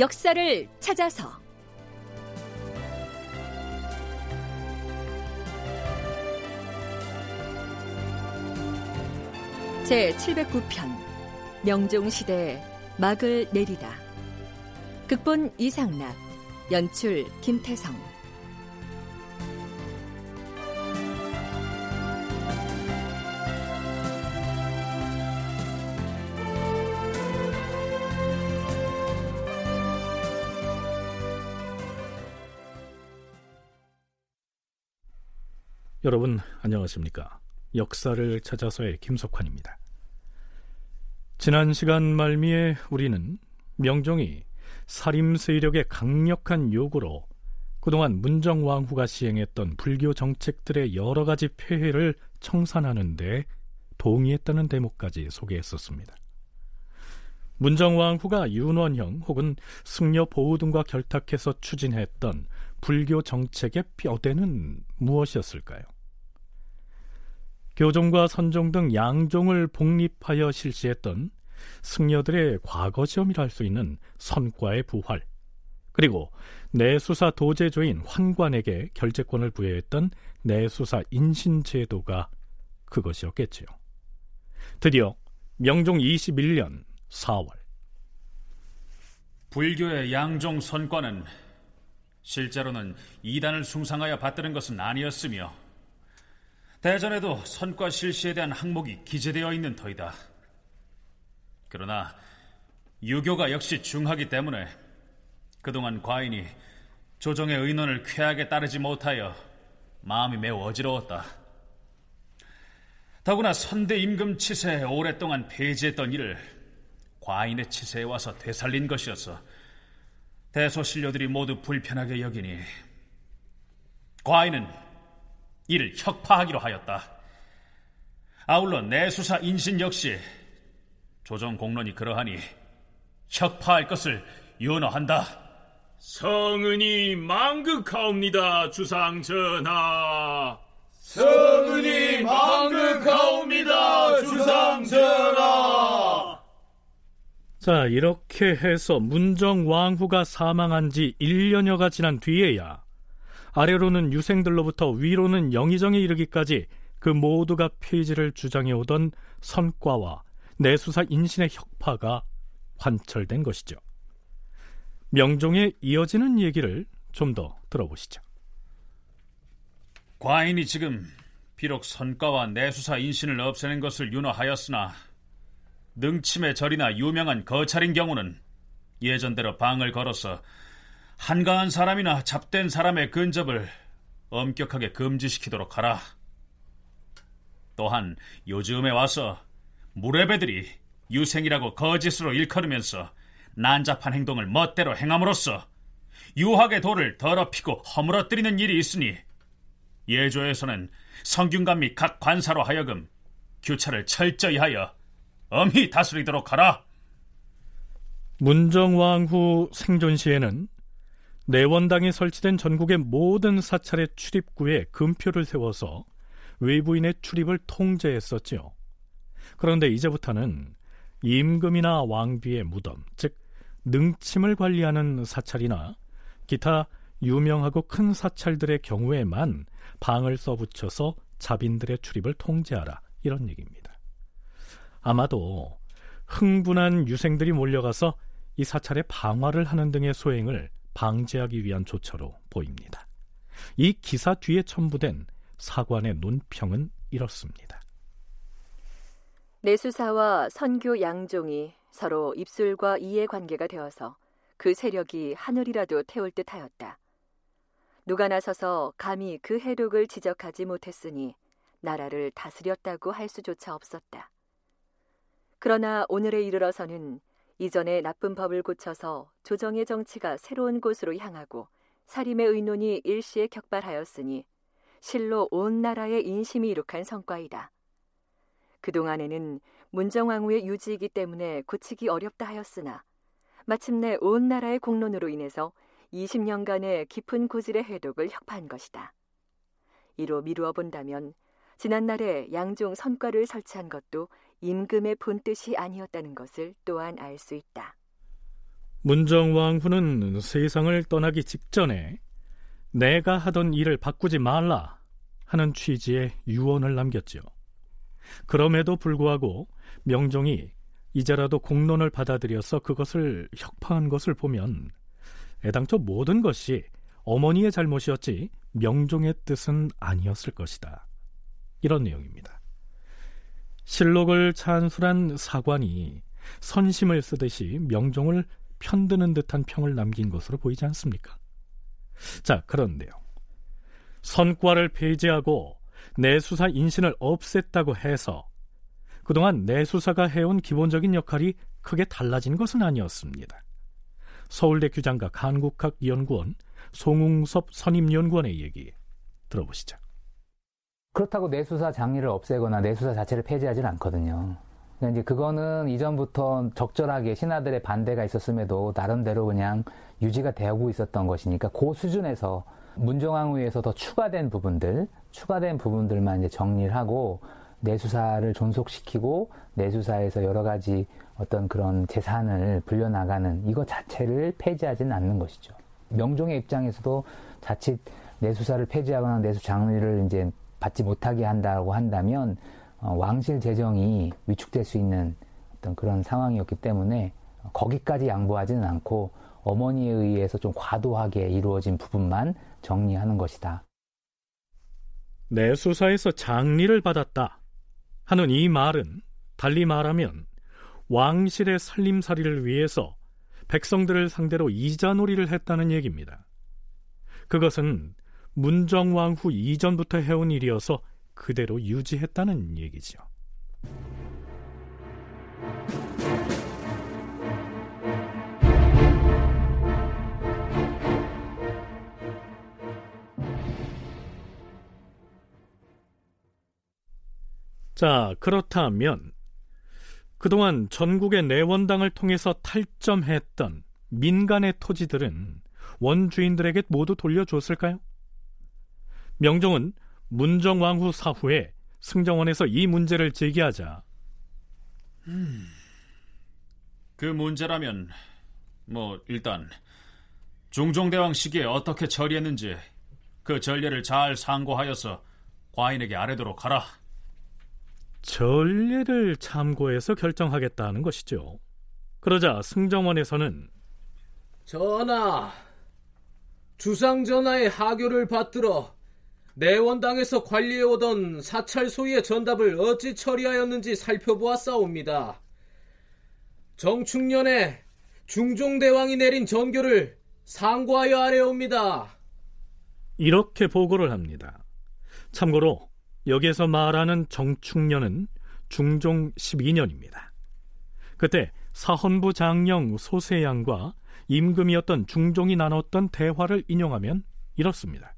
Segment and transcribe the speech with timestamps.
[0.00, 1.30] 역사를 찾아서.
[9.84, 10.88] 제 709편
[11.64, 12.62] 명종시대
[12.96, 13.90] 막을 내리다
[15.06, 16.16] 극본 이상락
[16.72, 17.94] 연출 김태성
[36.10, 37.38] 여러분 안녕하십니까?
[37.76, 39.78] 역사를 찾아서의 김석환입니다.
[41.38, 43.38] 지난 시간 말미에 우리는
[43.76, 44.42] 명종이
[44.88, 47.28] 사림 세력의 강력한 요구로
[47.78, 53.44] 그동안 문정왕후가 시행했던 불교 정책들의 여러 가지 폐해를 청산하는데
[53.96, 56.12] 동의했다는 대목까지 소개했었습니다.
[57.58, 62.46] 문정왕후가 윤원형 혹은 승려 보우 등과 결탁해서 추진했던
[62.80, 65.82] 불교 정책의 뼈대는 무엇이었을까요?
[67.80, 71.30] 교종과 선종 등 양종을 복립하여 실시했던
[71.80, 75.24] 승려들의 과거 시험이라 할 수 있는 선과의 부활,
[75.92, 76.30] 그리고
[76.72, 80.10] 내수사 도제조인 환관에게 결재권을 부여했던
[80.42, 82.28] 내수사 인신제도가
[82.84, 83.66] 그것이었겠지요.
[84.78, 85.16] 드디어
[85.56, 87.48] 명종 21년 4월
[89.48, 91.24] 불교의 양종 선과는
[92.20, 95.59] 실제로는 이단을 숭상하여 받드는 것은 아니었으며
[96.80, 100.14] 대전에도 선과 실시에 대한 항목이 기재되어 있는 터이다.
[101.68, 102.14] 그러나
[103.02, 104.66] 유교가 역시 중하기 때문에
[105.60, 106.46] 그동안 과인이
[107.18, 109.34] 조정의 의논을 쾌하게 따르지 못하여
[110.00, 111.24] 마음이 매우 어지러웠다.
[113.24, 116.38] 더구나 선대 임금 치세에 오랫동안 폐지했던 일을
[117.20, 119.38] 과인의 치세에 와서 되살린 것이어서
[120.52, 122.58] 대소신료들이 모두 불편하게 여기니
[124.24, 124.89] 과인은
[125.70, 127.00] 이를 혁파하기로 하였다.
[128.46, 130.18] 아울러 내수사 인신 역시
[131.22, 132.38] 조정 공론이 그러하니
[133.28, 134.24] 혁파할 것을
[134.60, 135.24] 윤허한다.
[136.00, 140.58] 성은이 망극하옵니다, 주상 전하.
[140.92, 146.40] 성은이 망극하옵니다, 주상 전하.
[147.60, 152.82] 자, 이렇게 해서 문정왕후가 사망한 지 1년여가 지난 뒤에야
[153.52, 156.66] 아래로는 유생들로부터 위로는 영의정에 이르기까지
[156.98, 160.22] 그 모두가 폐지를 주장해 오던 선과와
[160.58, 162.22] 내수사 인신의 혁파가
[162.78, 163.76] 관철된 것이죠.
[165.10, 168.22] 명종에 이어지는 얘기를 좀 더 들어보시죠.
[170.18, 171.06] 과인이 지금
[171.56, 174.92] 비록 선과와 내수사 인신을 없애는 것을 윤허하였으나
[175.96, 178.38] 능침의 절이나 유명한 거찰인 경우는
[179.02, 180.42] 예전대로 방을 걸어서
[181.20, 183.68] 한가한 사람이나 잡된 사람의 근접을
[184.30, 186.00] 엄격하게 금지시키도록 하라.
[187.76, 188.16] 또한
[188.48, 189.38] 요즘에 와서
[189.92, 190.66] 무례배들이
[191.10, 193.12] 유생이라고 거짓으로 일컬으면서
[193.54, 195.66] 난잡한 행동을 멋대로 행함으로써
[196.38, 199.14] 유학의 도를 더럽히고 허물어뜨리는 일이 있으니
[200.08, 200.90] 예조에서는
[201.24, 203.08] 성균관 및 각 관사로 하여금
[203.62, 204.94] 규차를 철저히 하여
[205.50, 206.82] 엄히 다스리도록 하라.
[208.38, 210.66] 문정왕 후 생존 시에는
[211.50, 216.04] 내원당이 설치된 전국의 모든 사찰의 출입구에 금표를 세워서
[216.60, 218.70] 외부인의 출입을 통제했었지요.
[219.56, 220.76] 그런데 이제부터는
[221.22, 223.36] 임금이나 왕비의 무덤, 즉
[223.84, 225.96] 능침을 관리하는 사찰이나
[226.46, 226.86] 기타
[227.20, 229.66] 유명하고 큰 사찰들의 경우에만
[229.98, 233.98] 방을 써붙여서 자빈들의 출입을 통제하라 이런 얘기입니다.
[235.00, 235.80] 아마도
[236.26, 238.14] 흥분한 유생들이 몰려가서
[238.56, 243.06] 이 사찰의 방화를 하는 등의 소행을 방지하기 위한 조처로 보입니다.
[243.76, 245.26] 이 기사 뒤에 첨부된
[245.58, 247.80] 사관의 논평은 이렇습니다.
[249.62, 254.16] 내수사와 선교 양종이 서로 입술과 이해 관계가 되어서
[254.56, 256.98] 그 세력이 하늘이라도 태울 듯 하였다.
[258.06, 261.34] 누가 나서서 감히 그 해독을 지적하지 못했으니
[261.80, 264.30] 나라를 다스렸다고 할 수조차 없었다.
[265.58, 267.20] 그러나 오늘에 이르러서는
[267.60, 271.68] 이전의 나쁜 법을 고쳐서 조정의 정치가 새로운 곳으로 향하고
[272.06, 274.46] 사림의 의논이 일시에 격발하였으니
[275.00, 277.70] 실로 온 나라의 인심이 이룩한 성과이다.
[278.80, 279.60] 그동안에는
[279.90, 283.04] 문정왕후의 유지이기 때문에 고치기 어렵다 하였으나
[283.66, 285.72] 마침내 온 나라의 공론으로 인해서
[286.14, 289.12] 20년간의 깊은 고질의 해독을 혁파한 것이다.
[290.16, 291.34] 이로 미루어 본다면
[291.76, 294.28] 지난날에 양종 선과를 설치한 것도
[294.60, 297.96] 임금의 본뜻이 아니었다는 것을 또한 알 수 있다.
[299.02, 302.20] 문정왕후는 세상을 떠나기 직전에
[302.92, 305.00] 내가 하던 일을 바꾸지 말라
[305.46, 307.40] 하는 취지의 유언을 남겼죠.
[308.46, 309.68] 그럼에도 불구하고
[310.04, 310.70] 명종이
[311.14, 314.90] 이제라도 공론을 받아들여서 그것을 혁파한 것을 보면
[315.64, 316.84] 애당초 모든 것이
[317.22, 321.06] 어머니의 잘못이었지 명종의 뜻은 아니었을 것이다.
[321.80, 322.59] 이런 내용입니다.
[323.90, 326.22] 실록을 찬술한 사관이
[326.60, 328.44] 선심을 쓰듯이 명종을
[328.78, 331.36] 편드는 듯한 평을 남긴 것으로 보이지 않습니까?
[332.44, 333.10] 자, 그런데요.
[334.22, 335.76] 선과를 폐지하고
[336.16, 338.48] 내수사 인신을 없앴다고 해서
[339.24, 343.60] 그동안 내수사가 해온 기본적인 역할이 크게 달라진 것은 아니었습니다.
[344.48, 346.54] 서울대 규장과 한국학연구원
[346.92, 348.92] 송웅섭 선임연구원의 얘기
[349.48, 349.96] 들어보시죠.
[351.12, 354.54] 그렇다고 내수사 장리를 없애거나 내수사 자체를 폐지하지는 않거든요.
[354.98, 359.82] 그러니까 이제 그거는 이전부터 적절하게 신하들의 반대가 있었음에도 나름대로 그냥
[360.22, 362.64] 유지가 되고 있었던 것이니까 그 수준에서
[362.94, 367.40] 문정왕후에서 더 추가된 부분들, 추가된 부분들만 이제 정리를 하고
[367.80, 371.06] 내수사를 존속시키고 내수사에서 여러 가지
[371.38, 375.74] 어떤 그런 재산을 불려나가는 이거 자체를 폐지하지는 않는 것이죠.
[376.10, 377.24] 명종의 입장에서도
[377.60, 377.98] 자칫
[378.40, 382.56] 내수사를 폐지하거나 내수 장리를 이제 받지 못하게 한다고 한다면
[382.98, 385.36] 어, 왕실 재정이 위축될 수 있는
[385.76, 387.32] 어떤 그런 상황이었기 때문에
[387.72, 389.30] 거기까지 양보하지는 않고
[389.62, 393.84] 어머니에 의해서 좀 과도하게 이루어진 부분만 정리하는 것이다.
[395.48, 397.60] 내 수사에서 장리를 받았다
[398.24, 399.20] 하는 이 말은
[399.56, 400.46] 달리 말하면
[401.08, 403.16] 왕실의 살림살이를 위해서
[403.68, 406.46] 백성들을 상대로 이자놀이를 했다는 얘기입니다.
[407.48, 408.14] 그것은
[408.54, 411.00] 문정왕 후 이전부터 해온 일이어서
[411.34, 413.18] 그대로 유지했다는 얘기죠.
[427.94, 429.32] 자, 그렇다면
[430.38, 435.60] 그동안 전국의 내원당을 통해서 탈점했던 민간의 토지들은
[435.98, 438.00] 원주인들에게 모두 돌려줬을까요?
[439.40, 439.94] 명종은
[440.28, 444.02] 문정왕후 사후에 승정원에서 이 문제를 제기하자
[445.28, 445.66] 음,
[447.16, 448.08] 그 문제라면
[448.84, 449.68] 뭐 일단
[450.70, 452.76] 중종대왕 시기에 어떻게 처리했는지
[453.42, 455.22] 그 전례를 잘 상고하여서
[455.72, 456.84] 과인에게 아뢰도록 하라.
[458.22, 461.58] 전례를 참고해서 결정하겠다는 것이죠.
[462.20, 463.70] 그러자 승정원에서는
[464.66, 465.50] 전하,
[466.76, 468.94] 주상 전하의 하교를 받들어
[469.60, 475.38] 내원당에서 관리해오던 사찰 소위의 전답을 어찌 처리하였는지 살펴보았사옵니다.
[476.76, 477.82] 정축년에
[478.26, 482.16] 중종대왕이 내린 전교를 상고하여 아래옵니다.
[483.18, 484.64] 이렇게 보고를 합니다.
[485.30, 485.90] 참고로
[486.26, 488.28] 여기에서 말하는 정축년은
[488.70, 490.30] 중종 12년입니다.
[491.18, 493.92] 그때 사헌부 장령 소세양과
[494.28, 497.24] 임금이었던 중종이 나눴던 대화를 인용하면
[497.56, 498.14] 이렇습니다.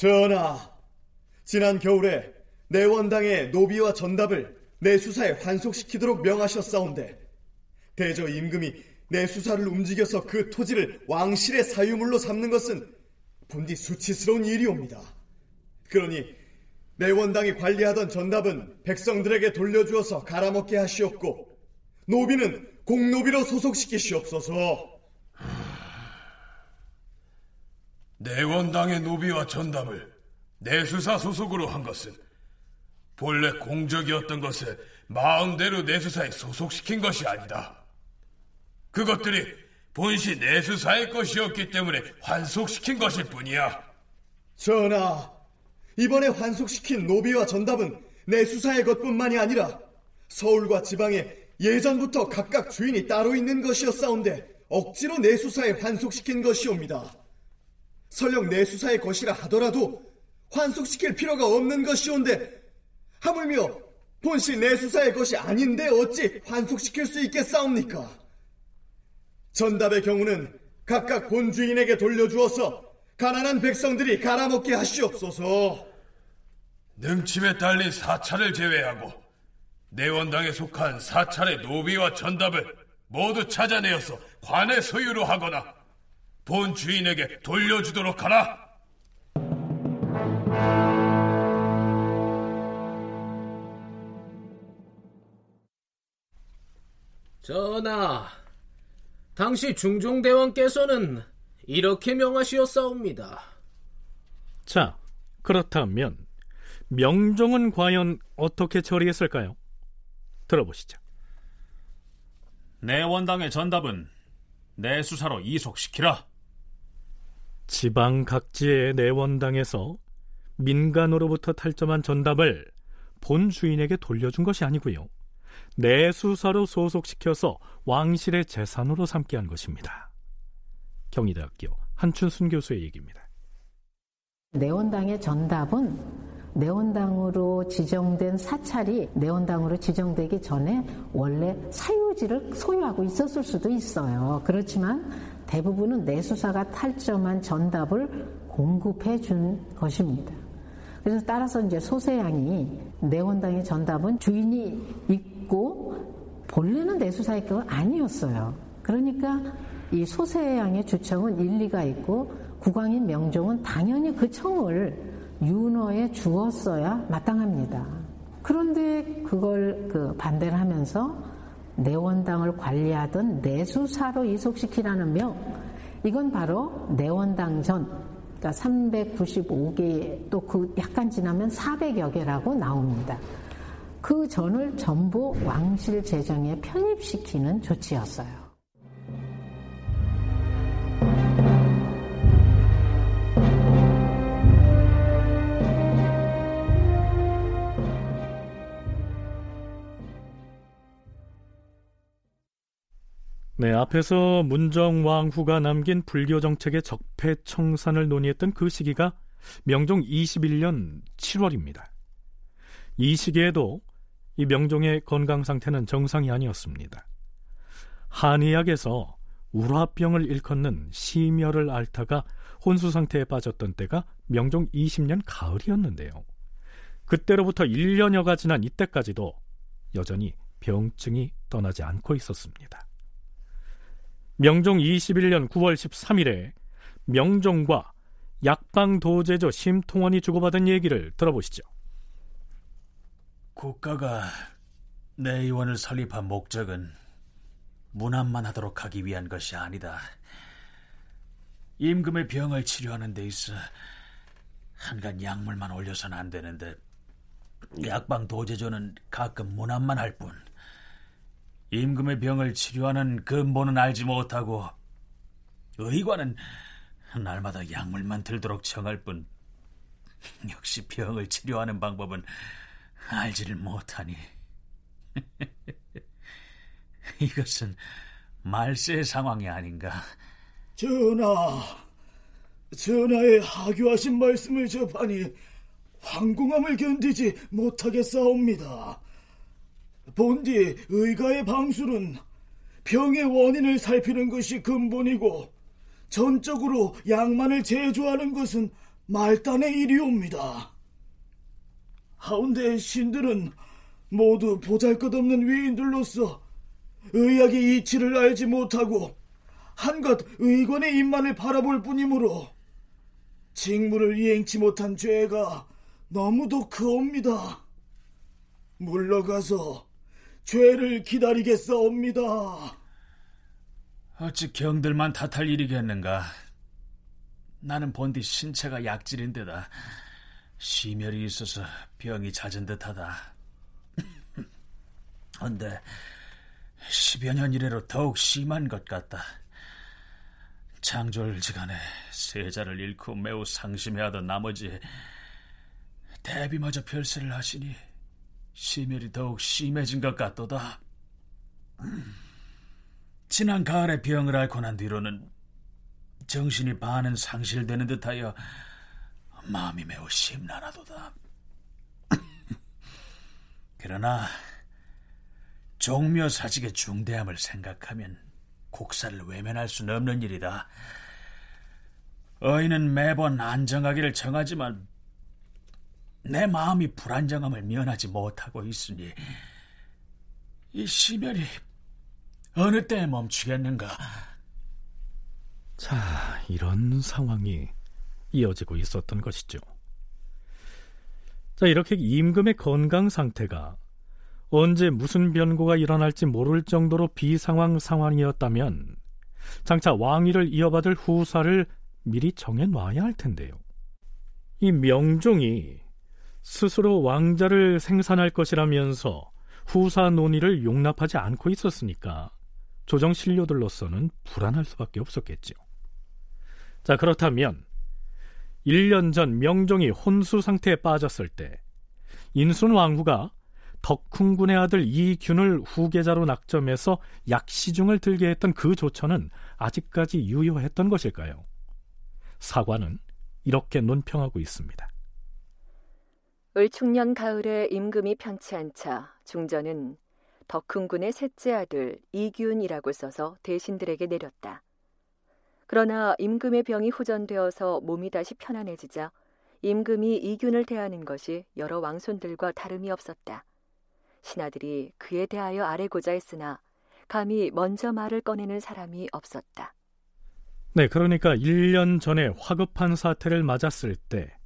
[0.00, 0.58] 전하,
[1.44, 2.32] 지난 겨울에
[2.68, 7.20] 내 원당의 노비와 전답을 내 수사에 환속시키도록 명하셨사온데
[7.96, 8.72] 대저 임금이
[9.10, 12.90] 내 수사를 움직여서 그 토지를 왕실의 사유물로 삼는 것은
[13.48, 15.02] 본디 수치스러운 일이옵니다.
[15.90, 16.24] 그러니
[16.96, 21.58] 내 원당이 관리하던 전답은 백성들에게 돌려주어서 갈아먹게 하시옵고
[22.06, 24.98] 노비는 공노비로 소속시키시옵소서.
[28.20, 30.12] 내원당의 노비와 전담을
[30.58, 32.14] 내수사 소속으로 한 것은
[33.16, 37.82] 본래 공적이었던 것을 마음대로 내수사에 소속시킨 것이 아니다.
[38.90, 39.46] 그것들이
[39.94, 43.82] 본시 내수사의 것이었기 때문에 환속시킨 것일 뿐이야.
[44.54, 45.30] 전하,
[45.96, 49.78] 이번에 환속시킨 노비와 전답은 내수사의 것뿐만이 아니라
[50.28, 51.26] 서울과 지방에
[51.58, 57.19] 예전부터 각각 주인이 따로 있는 것이었사온데 억지로 내수사에 환속시킨 것이옵니다.
[58.10, 60.02] 설령 내 수사의 것이라 하더라도
[60.52, 62.60] 환속시킬 필요가 없는 것이온데
[63.20, 63.80] 하물며
[64.20, 68.10] 본시 내 수사의 것이 아닌데 어찌 환속시킬 수 있겠사옵니까?
[69.52, 72.84] 전답의 경우는 각각 본 주인에게 돌려주어서
[73.16, 75.86] 가난한 백성들이 갈아먹게 하시옵소서.
[76.96, 79.12] 능침에 딸린 사찰을 제외하고
[79.90, 82.76] 내원당에 속한 사찰의 노비와 전답을
[83.08, 85.79] 모두 찾아내어서 관의 소유로 하거나
[86.44, 88.58] 본 주인에게 돌려주도록 하라.
[97.42, 98.28] 전하,
[99.34, 101.22] 당시 중종대왕께서는
[101.66, 103.40] 이렇게 명하시었사옵니다.
[104.64, 104.96] 자,
[105.42, 106.18] 그렇다면
[106.88, 109.56] 명종은 과연 어떻게 처리했을까요?
[110.46, 110.98] 들어보시죠.
[112.80, 114.08] 내 원당의 전답은
[114.74, 116.26] 내 수사로 이속시키라.
[117.70, 119.96] 지방 각지의 내원당에서
[120.56, 122.66] 민간으로부터 탈점한 전답을
[123.20, 125.06] 본 주인에게 돌려준 것이 아니고요.
[125.76, 130.10] 내수사로 소속시켜서 왕실의 재산으로 삼게 한 것입니다.
[131.12, 133.20] 경희대학교 한춘순 교수의 얘기입니다.
[134.52, 135.96] 내원당의 전답은
[136.54, 144.42] 내원당으로 지정된 사찰이 내원당으로 지정되기 전에 원래 사유지를 소유하고 있었을 수도 있어요.
[144.44, 148.08] 그렇지만 대부분은 내수사가 탈점한 전답을
[148.46, 150.32] 공급해 준 것입니다.
[151.02, 155.94] 그래서 따라서 이제 소세양이 내원당의 전답은 주인이 있고
[156.46, 158.54] 본래는 내수사의 거 아니었어요.
[158.82, 159.40] 그러니까
[159.90, 162.30] 이 소세양의 주청은 일리가 있고
[162.60, 164.96] 국왕인 명종은 당연히 그 청을
[165.42, 167.84] 윤허에 주었어야 마땅합니다.
[168.42, 171.29] 그런데 그걸 그 반대를 하면서
[171.82, 175.36] 내원당을 관리하던 내수사로 이속시키라는 명,
[176.04, 177.86] 이건 바로 내원당 전,
[178.38, 183.18] 그러니까 395개 또 그 약간 지나면 400여 개라고 나옵니다.
[184.00, 188.39] 그 전을 전부 왕실 재정에 편입시키는 조치였어요.
[203.60, 209.12] 네, 앞에서 문정왕후가 남긴 불교 정책의 적폐 청산을 논의했던 그 시기가
[209.64, 211.84] 명종 21년 7월입니다.
[212.96, 213.82] 이 시기에도
[214.38, 217.06] 이 명종의 건강 상태는 정상이 아니었습니다.
[218.08, 219.18] 한의학에서
[219.52, 222.24] 우라병을 일컫는 심혈을 앓다가
[222.64, 226.24] 혼수 상태에 빠졌던 때가 명종 20년 가을이었는데요.
[227.04, 229.34] 그때로부터 1년여가 지난 이때까지도
[229.96, 232.86] 여전히 병증이 떠나지 않고 있었습니다.
[234.42, 236.52] 명종 21년 9월 13일에
[237.04, 237.92] 명종과
[238.42, 241.62] 약방도제조 심통원이 주고받은 얘기를 들어보시죠.
[243.52, 244.22] 국가가
[245.14, 246.90] 내 의원을 설립한 목적은
[247.90, 249.98] 문안만 하도록 하기 위한 것이 아니다.
[251.76, 253.52] 임금의 병을 치료하는 데 있어
[254.74, 256.76] 한간 약물만 올려서는 안 되는데
[257.84, 260.32] 약방 도제조는 가끔 문안만 할 뿐.
[261.70, 264.68] 임금의 병을 치료하는 근본은 알지 못하고
[265.78, 266.36] 의관은
[267.16, 269.26] 날마다 약물만 들도록 청할 뿐
[270.50, 272.22] 역시 병을 치료하는 방법은
[273.08, 274.16] 알지를 못하니.
[277.18, 277.74] 이것은
[278.42, 279.90] 말세의 상황이 아닌가.
[280.76, 281.80] 전하
[282.76, 285.24] 전하의 하교하신 말씀을 접하니
[286.00, 289.00] 황공함을 견디지 못하겠사옵니다
[290.20, 292.18] 본디 의가의 방술은
[292.84, 295.50] 병의 원인을 살피는 것이 근본이고
[296.10, 298.70] 전적으로 양만을 제조하는 것은
[299.06, 300.74] 말단의 일이옵니다.
[302.18, 303.52] 하운데 신들은
[304.10, 306.42] 모두 보잘것없는 위인들로서
[307.14, 309.16] 의학의 이치를 알지 못하고
[309.74, 312.50] 한껏 의관의 입만을 바라볼 뿐이므로
[313.54, 315.66] 직무를 이행치 못한 죄가
[316.08, 317.64] 너무도 크옵니다.
[318.76, 319.88] 물러가서
[320.50, 322.20] 죄를 기다리겠사옵니다.
[324.18, 326.24] 어찌 경들만 탓할 일이겠는가?
[327.60, 329.68] 나는 본디 신체가 약질인데다
[330.58, 331.62] 심혈이 있어서
[331.98, 333.16] 병이 잦은 듯하다.
[335.40, 335.80] 헌데
[336.90, 339.22] 10여 년 이래로 더욱 심한 것 같다.
[340.80, 341.76] 창졸지간에
[342.10, 344.80] 세자를 잃고 매우 상심해하던 나머지
[346.24, 347.89] 대비마저 별세를 하시니
[348.54, 350.80] 심혈이 더욱 심해진 것 같도다.
[353.28, 355.30] 지난 가을에 병을 앓고 난 뒤로는
[356.26, 358.34] 정신이 반은 상실되는 듯하여
[359.44, 361.12] 마음이 매우 심란하도다.
[363.78, 364.26] 그러나
[365.78, 368.18] 종묘 사직의 중대함을 생각하면
[368.70, 370.68] 국사를 외면할 수는 없는 일이다.
[372.42, 374.86] 어인은 매번 안정하기를 정하지만
[376.22, 379.10] 내 마음이 불안정함을 면하지 못하고 있으니
[380.72, 381.40] 이 심혈이
[382.56, 383.88] 어느 때에 멈추겠는가?
[385.76, 385.96] 자,
[386.48, 387.68] 이런 상황이
[388.32, 389.58] 이어지고 있었던 것이죠.
[391.56, 393.76] 자, 이렇게 임금의 건강 상태가
[394.50, 398.96] 언제 무슨 변고가 일어날지 모를 정도로 비상황 상황이었다면
[399.64, 401.66] 장차 왕위를 이어받을 후사를
[402.02, 403.58] 미리 정해놔야 할 텐데요.
[404.60, 405.80] 이 명종이
[406.42, 409.30] 스스로 왕자를 생산할 것이라면서
[409.66, 412.30] 후사 논의를 용납하지 않고 있었으니까
[412.86, 415.54] 조정 신료들로서는 불안할 수밖에 없었겠죠.
[416.82, 417.64] 자, 그렇다면
[418.66, 421.60] 1년 전 명종이 혼수 상태에 빠졌을 때
[422.34, 423.32] 인순 왕후가
[423.82, 431.46] 덕훈군의 아들 이균을 후계자로 낙점해서 약시중을 들게 했던 그 조처는 아직까지 유효했던 것일까요?
[432.38, 432.98] 사관은
[433.44, 434.89] 이렇게 논평하고 있습니다.
[436.56, 439.96] 을충년 가을에 임금이 편치 않자 중전은
[440.48, 444.62] 덕훈군의 셋째 아들 이균이라고 써서 대신들에게 내렸다.
[445.68, 449.12] 그러나 임금의 병이 후전되어서 몸이 다시 편안해지자
[449.62, 453.44] 임금이 이균을 대하는 것이 여러 왕손들과 다름이 없었다.
[454.22, 456.58] 신하들이 그에 대하여 아뢰고자 했으나
[457.06, 459.72] 감히 먼저 말을 꺼내는 사람이 없었다.
[460.72, 464.39] 네, 그러니까 1년 전에 화급한 사태를 맞았을 때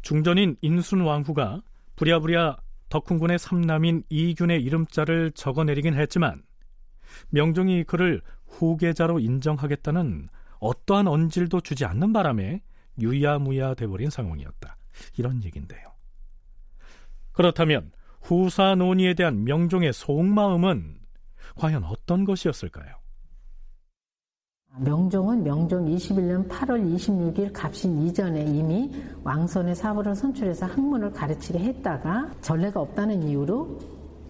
[0.00, 1.62] 중전인 인순왕후가
[1.96, 2.56] 부랴부랴
[2.88, 6.42] 덕훈군의 삼남인 이균의 이름자를 적어내리긴 했지만
[7.30, 12.62] 명종이 그를 후계자로 인정하겠다는 어떠한 언질도 주지 않는 바람에
[13.00, 14.76] 유야무야 돼버린 상황이었다.
[15.16, 15.92] 이런 얘기인데요.
[17.32, 20.98] 그렇다면 후사 논의에 대한 명종의 속마음은
[21.56, 23.01] 과연 어떤 것이었을까요?
[24.78, 28.90] 명종은 명종 21년 8월 26일 갑신 이전에 이미
[29.22, 33.78] 왕선의 사부를 선출해서 학문을 가르치게 했다가 전례가 없다는 이유로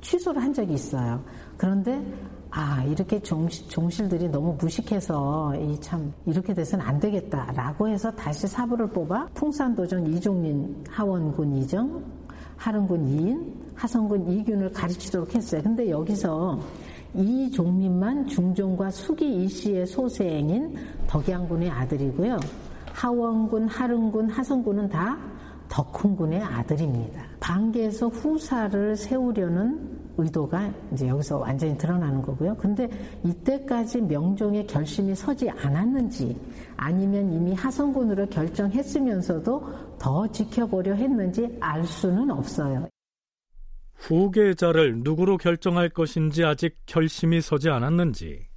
[0.00, 1.22] 취소를 한 적이 있어요.
[1.56, 2.04] 그런데
[2.50, 8.46] 아, 이렇게 종실, 종실 들이 너무 무식해서 이 참 이렇게 돼서는 안 되겠다라고 해서 다시
[8.48, 12.02] 사부를 뽑아 풍산도정 이종린 하원군 이정,
[12.56, 15.62] 하릉군 이인, 하성군 이균을 가르치도록 했어요.
[15.62, 16.60] 근데 여기서
[17.14, 20.74] 이 종민만 중종과 수기 이씨의 소생인
[21.06, 22.40] 덕양군의 아들이고요.
[22.92, 25.18] 하원군, 하릉군, 하성군은 다
[25.68, 27.22] 덕훈군의 아들입니다.
[27.40, 32.54] 반계에서 후사를 세우려는 의도가 이제 여기서 완전히 드러나는 거고요.
[32.56, 32.88] 근데
[33.24, 36.38] 이때까지 명종의 결심이 서지 않았는지
[36.76, 39.62] 아니면 이미 하성군으로 결정했으면서도
[39.98, 42.91] 더 지켜보려 했는지 알 수는 없어요.
[44.02, 48.48] 후계자를 누구로 결정할 것인지 아직 결심이 서지 않았는지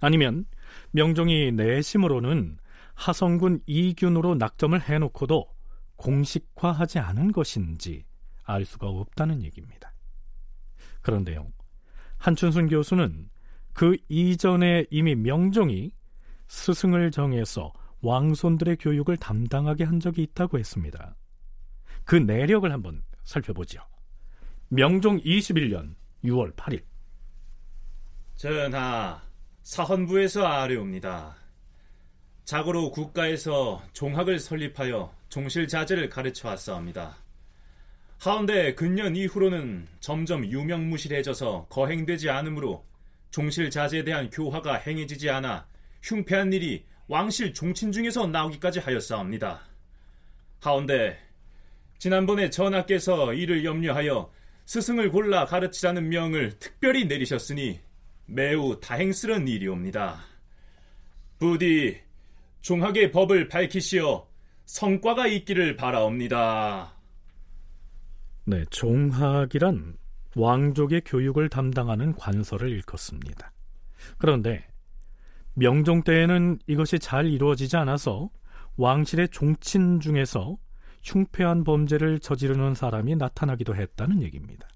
[0.00, 0.46] 아니면
[0.90, 2.58] 명종이 내심으로는
[2.94, 5.46] 하성군 이균으로 낙점을 해놓고도
[5.94, 8.04] 공식화하지 않은 것인지
[8.42, 9.92] 알 수가 없다는 얘기입니다.
[11.02, 11.46] 그런데요,
[12.18, 13.30] 한춘순 교수는
[13.72, 15.92] 그 이전에 이미 명종이
[16.48, 17.72] 스승을 정해서
[18.02, 21.16] 왕손들의 교육을 담당하게 한 적이 있다고 했습니다.
[22.04, 23.80] 그 내력을 한번 살펴보죠.
[24.72, 26.84] 명종 21년 6월 8일
[28.36, 29.20] 전하,
[29.64, 31.34] 사헌부에서 아뢰옵니다.
[32.44, 37.16] 자고로 국가에서 종학을 설립하여 종실자재를 가르쳐 왔사옵니다.
[38.20, 42.86] 하운데 근년 이후로는 점점 유명무실해져서 거행되지 않으므로
[43.32, 45.66] 종실자재에 대한 교화가 행해지지 않아
[46.04, 49.62] 흉패한 일이 왕실 종친 중에서 나오기까지 하였사옵니다.
[50.60, 51.18] 하운데
[51.98, 54.30] 지난번에 전하께서 이를 염려하여
[54.70, 57.80] 스승을 골라 가르치라는 명을 특별히 내리셨으니
[58.26, 60.20] 매우 다행스런 일이옵니다.
[61.40, 62.00] 부디
[62.60, 64.28] 종학의 법을 밝히시어
[64.66, 66.94] 성과가 있기를 바라옵니다.
[68.44, 69.96] 네, 종학이란
[70.36, 73.50] 왕족의 교육을 담당하는 관서를 일컫습니다.
[74.18, 74.64] 그런데
[75.54, 78.30] 명종 때에는 이것이 잘 이루어지지 않아서
[78.76, 80.58] 왕실의 종친 중에서
[81.02, 84.68] 흉패한 범죄를 저지르는 사람이 나타나기도 했다는 얘기입니다.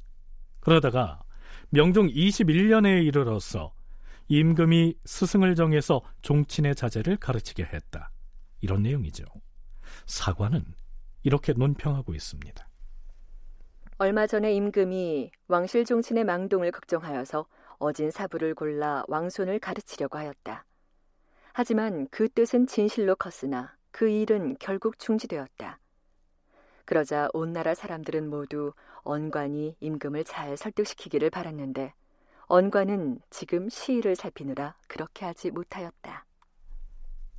[0.61, 1.23] 그러다가
[1.71, 3.73] 명종 21년에 이르러서
[4.29, 8.11] 임금이 스승을 정해서 종친의 자제를 가르치게 했다.
[8.61, 9.25] 이런 내용이죠.
[10.07, 10.65] 사관은
[11.23, 12.69] 이렇게 논평하고 있습니다.
[13.99, 17.47] 얼마 전에 임금이 왕실 종친의 망동을 걱정하여서
[17.79, 20.65] 어진 사부를 골라 왕손을 가르치려고 하였다.
[21.53, 25.79] 하지만 그 뜻은 진실로 컸으나 그 일은 결국 중지되었다.
[26.85, 31.93] 그러자 온 나라 사람들은 모두 언관이 임금을 잘 설득시키기를 바랐는데
[32.47, 36.27] 언관은 지금 시위를 살피느라 그렇게 하지 못하였다.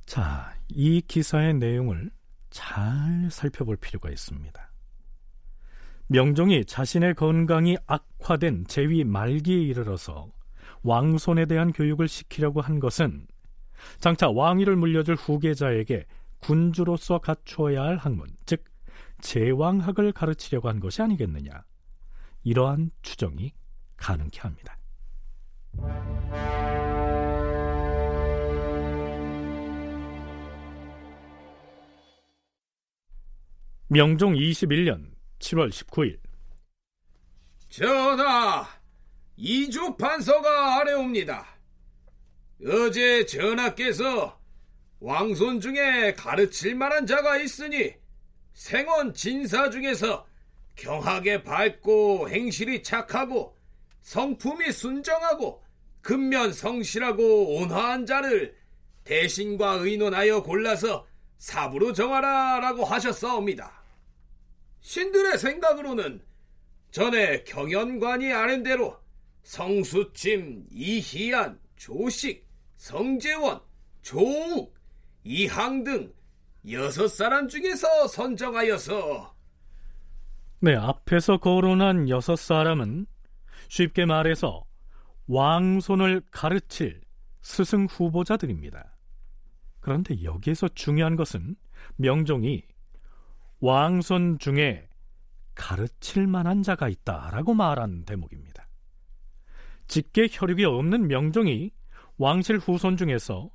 [0.04, 2.10] 자, 이 기사의 내용을
[2.50, 4.70] 잘 살펴볼 필요가 있습니다.
[6.08, 10.30] 명종이 자신의 건강이 악화된 제위 말기에 이르러서
[10.82, 13.26] 왕손에 대한 교육을 시키려고 한 것은
[13.98, 16.06] 장차 왕위를 물려줄 후계자에게
[16.38, 18.62] 군주로서 갖추어야 할 학문, 즉
[19.20, 21.64] 제왕학을 가르치려고 한 것이 아니겠느냐.
[22.44, 23.52] 이러한 추정이
[23.96, 24.78] 가능케 합니다.
[33.88, 36.18] 명종 21년 7월 19일
[37.68, 38.66] 전하,
[39.36, 41.46] 이주 판서가 아래옵니다.
[42.64, 44.40] 어제 전하께서
[44.98, 47.94] 왕손 중에 가르칠 만한 자가 있으니
[48.56, 50.26] 생원 진사 중에서
[50.76, 53.54] 경하게 밝고 행실이 착하고
[54.00, 55.62] 성품이 순정하고
[56.00, 58.56] 근면 성실하고 온화한 자를
[59.04, 63.82] 대신과 의논하여 골라서 사부로 정하라라고 하셨사옵니다.
[64.80, 66.24] 신들의 생각으로는
[66.90, 68.98] 전에 경연관이 아는 대로
[69.42, 73.60] 성수침, 이희안, 조식, 성재원,
[74.00, 74.74] 조욱,
[75.24, 76.16] 이항 등
[76.70, 79.34] 여섯 사람 중에서 선정하여서
[80.60, 83.06] 네, 앞에서 거론한 여섯 사람은
[83.68, 84.64] 쉽게 말해서
[85.28, 87.00] 왕손을 가르칠
[87.42, 88.96] 스승 후보자들입니다.
[89.80, 91.54] 그런데 여기에서 중요한 것은
[91.96, 92.64] 명종이
[93.60, 94.88] 왕손 중에
[95.54, 98.66] 가르칠 만한 자가 있다라고 말한 대목입니다.
[99.86, 101.70] 직계 혈육이 없는 명종이
[102.18, 103.50] 왕실 후손 중에서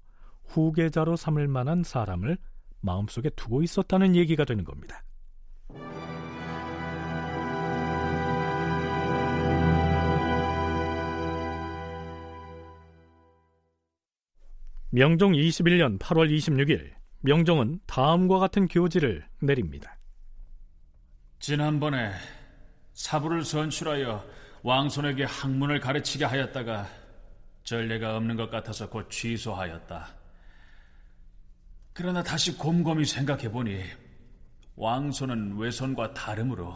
[0.45, 2.38] 후계자로 삼을 만한 사람을
[2.81, 5.03] 마음속에 두고 있었다는 얘기가 되는 겁니다.
[14.93, 16.91] 명종 21년 8월 26일
[17.21, 19.97] 명종은 다음과 같은 교지를 내립니다.
[21.39, 22.11] 지난번에
[22.93, 24.23] 사부를 선출하여
[24.63, 26.87] 왕손에게 학문을 가르치게 하였다가
[27.63, 30.20] 전례가 없는 것 같아서 곧 취소하였다.
[32.01, 33.79] 그러나 다시 곰곰이 생각해보니
[34.75, 36.75] 왕손은 외손과 다름으로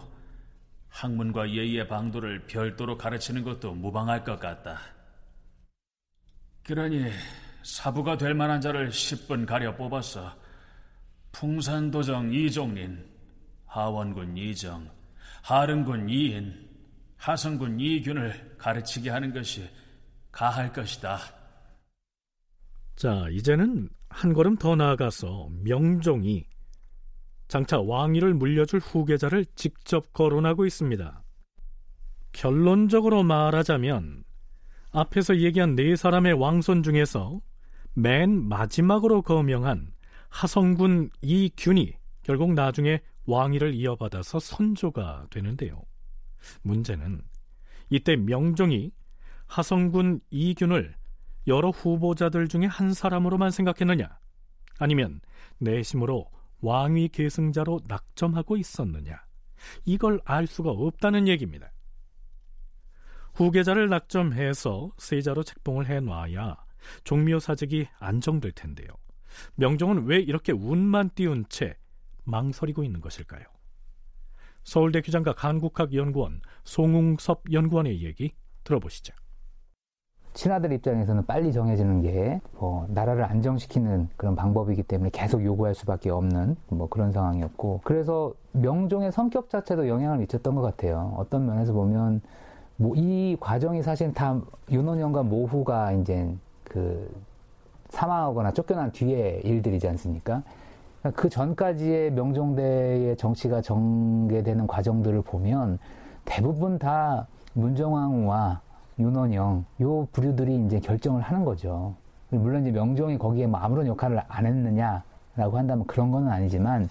[0.87, 4.79] 학문과 예의의 방도를 별도로 가르치는 것도 무방할 것 같다.
[6.61, 7.09] 그러니
[7.63, 10.31] 사부가 될 만한 자를 10분 가려 뽑아서
[11.31, 13.03] 풍산도정 이종린,
[13.65, 14.87] 하원군 이정,
[15.41, 16.69] 하릉군 이인,
[17.17, 19.67] 하성군 이균을 가르치게 하는 것이
[20.31, 21.17] 가할 것이다.
[22.95, 26.47] 자, 이제는 한 걸음 더 나아가서 명종이
[27.49, 31.21] 장차 왕위를 물려줄 후계자를 직접 거론하고 있습니다.
[32.31, 34.23] 결론적으로 말하자면
[34.91, 37.41] 앞에서 얘기한 네 사람의 왕손 중에서
[37.93, 39.91] 맨 마지막으로 거명한
[40.29, 41.91] 하성군 이균이
[42.23, 45.81] 결국 나중에 왕위를 이어받아서 선조가 되는데요.
[46.61, 47.21] 문제는
[47.89, 48.91] 이때 명종이
[49.47, 50.95] 하성군 이균을
[51.47, 54.19] 여러 후보자들 중에 한 사람으로만 생각했느냐?
[54.79, 55.21] 아니면
[55.59, 56.29] 내심으로
[56.61, 59.23] 왕위 계승자로 낙점하고 있었느냐?
[59.85, 61.71] 이걸 알 수가 없다는 얘기입니다.
[63.33, 66.55] 후계자를 낙점해서 세자로 책봉을 해놔야
[67.03, 68.87] 종묘 사직이 안정될 텐데요.
[69.55, 71.77] 명종은 왜 이렇게 운만 띄운 채
[72.23, 73.43] 망설이고 있는 것일까요?
[74.63, 79.13] 서울대 규장과 한국학연구원 송웅섭 연구원의 얘기 들어보시죠.
[80.35, 86.55] 신하들 입장에서는 빨리 정해지는 게 뭐 나라를 안정시키는 그런 방법이기 때문에 계속 요구할 수밖에 없는
[86.69, 91.13] 뭐 그런 상황이었고 그래서 명종의 성격 자체도 영향을 미쳤던 것 같아요.
[91.17, 92.21] 어떤 면에서 보면
[92.77, 96.29] 뭐 이 과정이 사실 다 윤원영과 모후가 이제
[96.63, 97.09] 그
[97.89, 100.43] 사망하거나 쫓겨난 뒤의 일들이지 않습니까?
[101.15, 105.77] 그 전까지의 명종대의 정치가 전개되는 과정들을 보면
[106.25, 108.61] 대부분 다 문정왕후와
[108.99, 111.95] 윤원영 요 부류들이 이제 결정을 하는 거죠.
[112.29, 116.89] 물론 이제 명종이 거기에 뭐 아무런 역할을 안 했느냐라고 한다면 그런 건 아니지만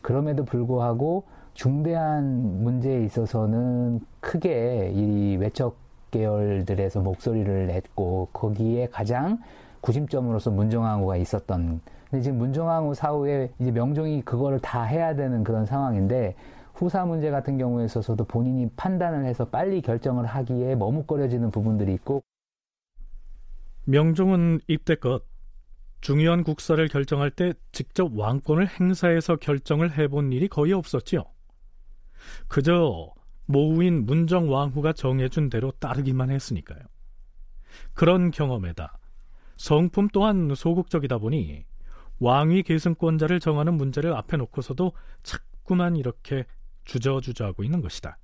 [0.00, 5.76] 그럼에도 불구하고 중대한 문제에 있어서는 크게 이 외척
[6.10, 9.38] 계열들에서 목소리를 냈고 거기에 가장
[9.80, 16.34] 구심점으로서 문정왕후가 있었던 근데 지금 문정왕후 사후에 이제 명종이 그거를 다 해야 되는 그런 상황인데
[16.82, 22.24] 후사 문제 같은 경우에 있어서도 본인이 판단을 해서 빨리 결정을 하기에 머뭇거려지는 부분들이 있고
[23.84, 25.24] 명종은 입대껏
[26.00, 31.22] 중요한 국사를 결정할 때 직접 왕권을 행사해서 결정을 해본 일이 거의 없었지요.
[32.48, 33.12] 그저
[33.46, 36.80] 모우인 문정왕후가 정해준 대로 따르기만 했으니까요.
[37.94, 38.98] 그런 경험에다
[39.54, 41.64] 성품 또한 소극적이다 보니
[42.18, 44.92] 왕위 계승권자를 정하는 문제를 앞에 놓고서도
[45.22, 46.44] 자꾸만 이렇게
[46.84, 48.18] 주저주저하고 있는 것이다.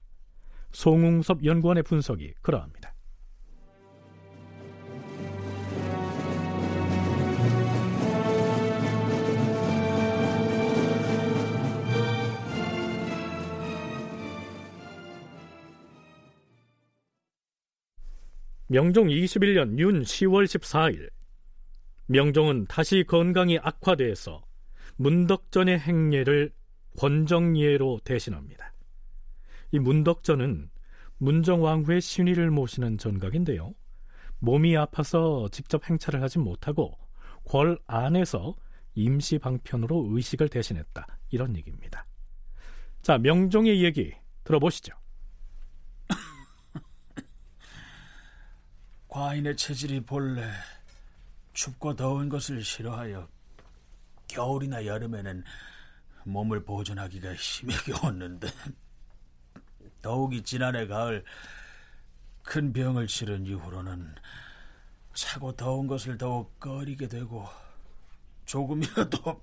[0.72, 2.94] 송웅섭 연구원의 분석이 그러합니다.
[18.70, 21.08] 명종 21년 윤 10월 14일
[22.06, 24.42] 명종은 다시 건강이 악화돼서
[24.96, 26.52] 문덕전의 행례를
[26.98, 28.74] 권정예로 대신합니다.
[29.70, 30.68] 이 문덕전은
[31.18, 33.72] 문정왕후의 신위를 모시는 전각인데요.
[34.40, 36.98] 몸이 아파서 직접 행차를 하지 못하고
[37.44, 38.56] 궐 안에서
[38.94, 41.06] 임시 방편으로 의식을 대신했다.
[41.30, 42.04] 이런 얘기입니다.
[43.02, 44.92] 자, 명종의 얘기 들어보시죠.
[49.06, 50.50] 과인의 체질이 본래
[51.52, 53.28] 춥고 더운 것을 싫어하여
[54.26, 55.44] 겨울이나 여름에는
[56.28, 58.48] 몸을 보존하기가 힘이 겨웠는데
[60.02, 61.24] 더욱이 지난해 가을
[62.42, 64.14] 큰 병을 치른 이후로는
[65.14, 67.48] 차고 더운 것을 더욱 꺼리게 되고
[68.46, 69.42] 조금이라도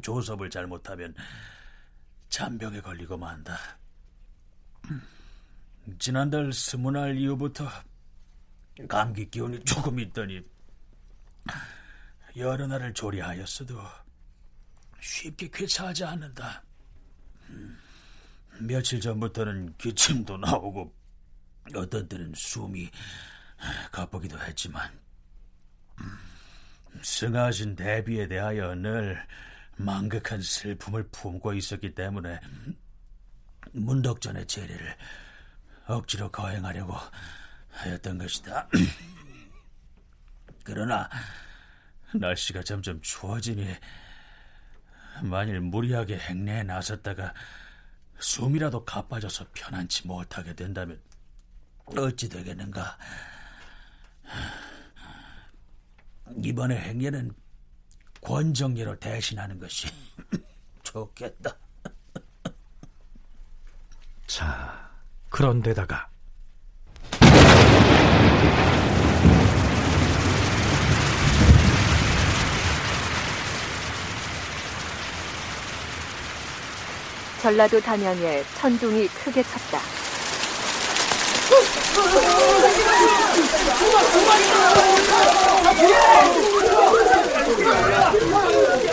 [0.00, 1.14] 조섭을 잘못하면
[2.28, 3.56] 잔병에 걸리고 만다.
[5.98, 7.68] 지난달 스무 날 이후부터
[8.88, 10.42] 감기 기운이 조금 있더니
[12.36, 13.78] 여러 날을 조리하였어도
[15.04, 16.62] 쉽게 쾌차하지 않는다.
[18.60, 20.94] 며칠 전부터는 기침도 나오고
[21.74, 22.90] 어떤 때는 숨이
[23.92, 24.90] 가쁘기도 했지만
[27.02, 29.26] 승하신 대비에 대하여 늘
[29.76, 32.40] 망극한 슬픔을 품고 있었기 때문에
[33.72, 34.96] 문덕전의 재리를
[35.86, 36.94] 억지로 거행하려고
[37.70, 38.68] 하였던 것이다.
[40.64, 41.10] 그러나
[42.14, 43.74] 날씨가 점점 추워지니
[45.22, 47.34] 만일 무리하게 행내에 나섰다가
[48.18, 51.00] 숨이라도 가빠져서 편안치 못하게 된다면
[51.86, 52.98] 어찌 되겠는가?
[56.42, 57.32] 이번에 행례는
[58.20, 59.88] 권정예로 대신하는 것이
[60.82, 61.56] 좋겠다.
[64.26, 64.90] 자,
[65.28, 66.08] 그런데다가
[77.44, 79.78] 전라도 단양에 천둥이 크게 쳤다.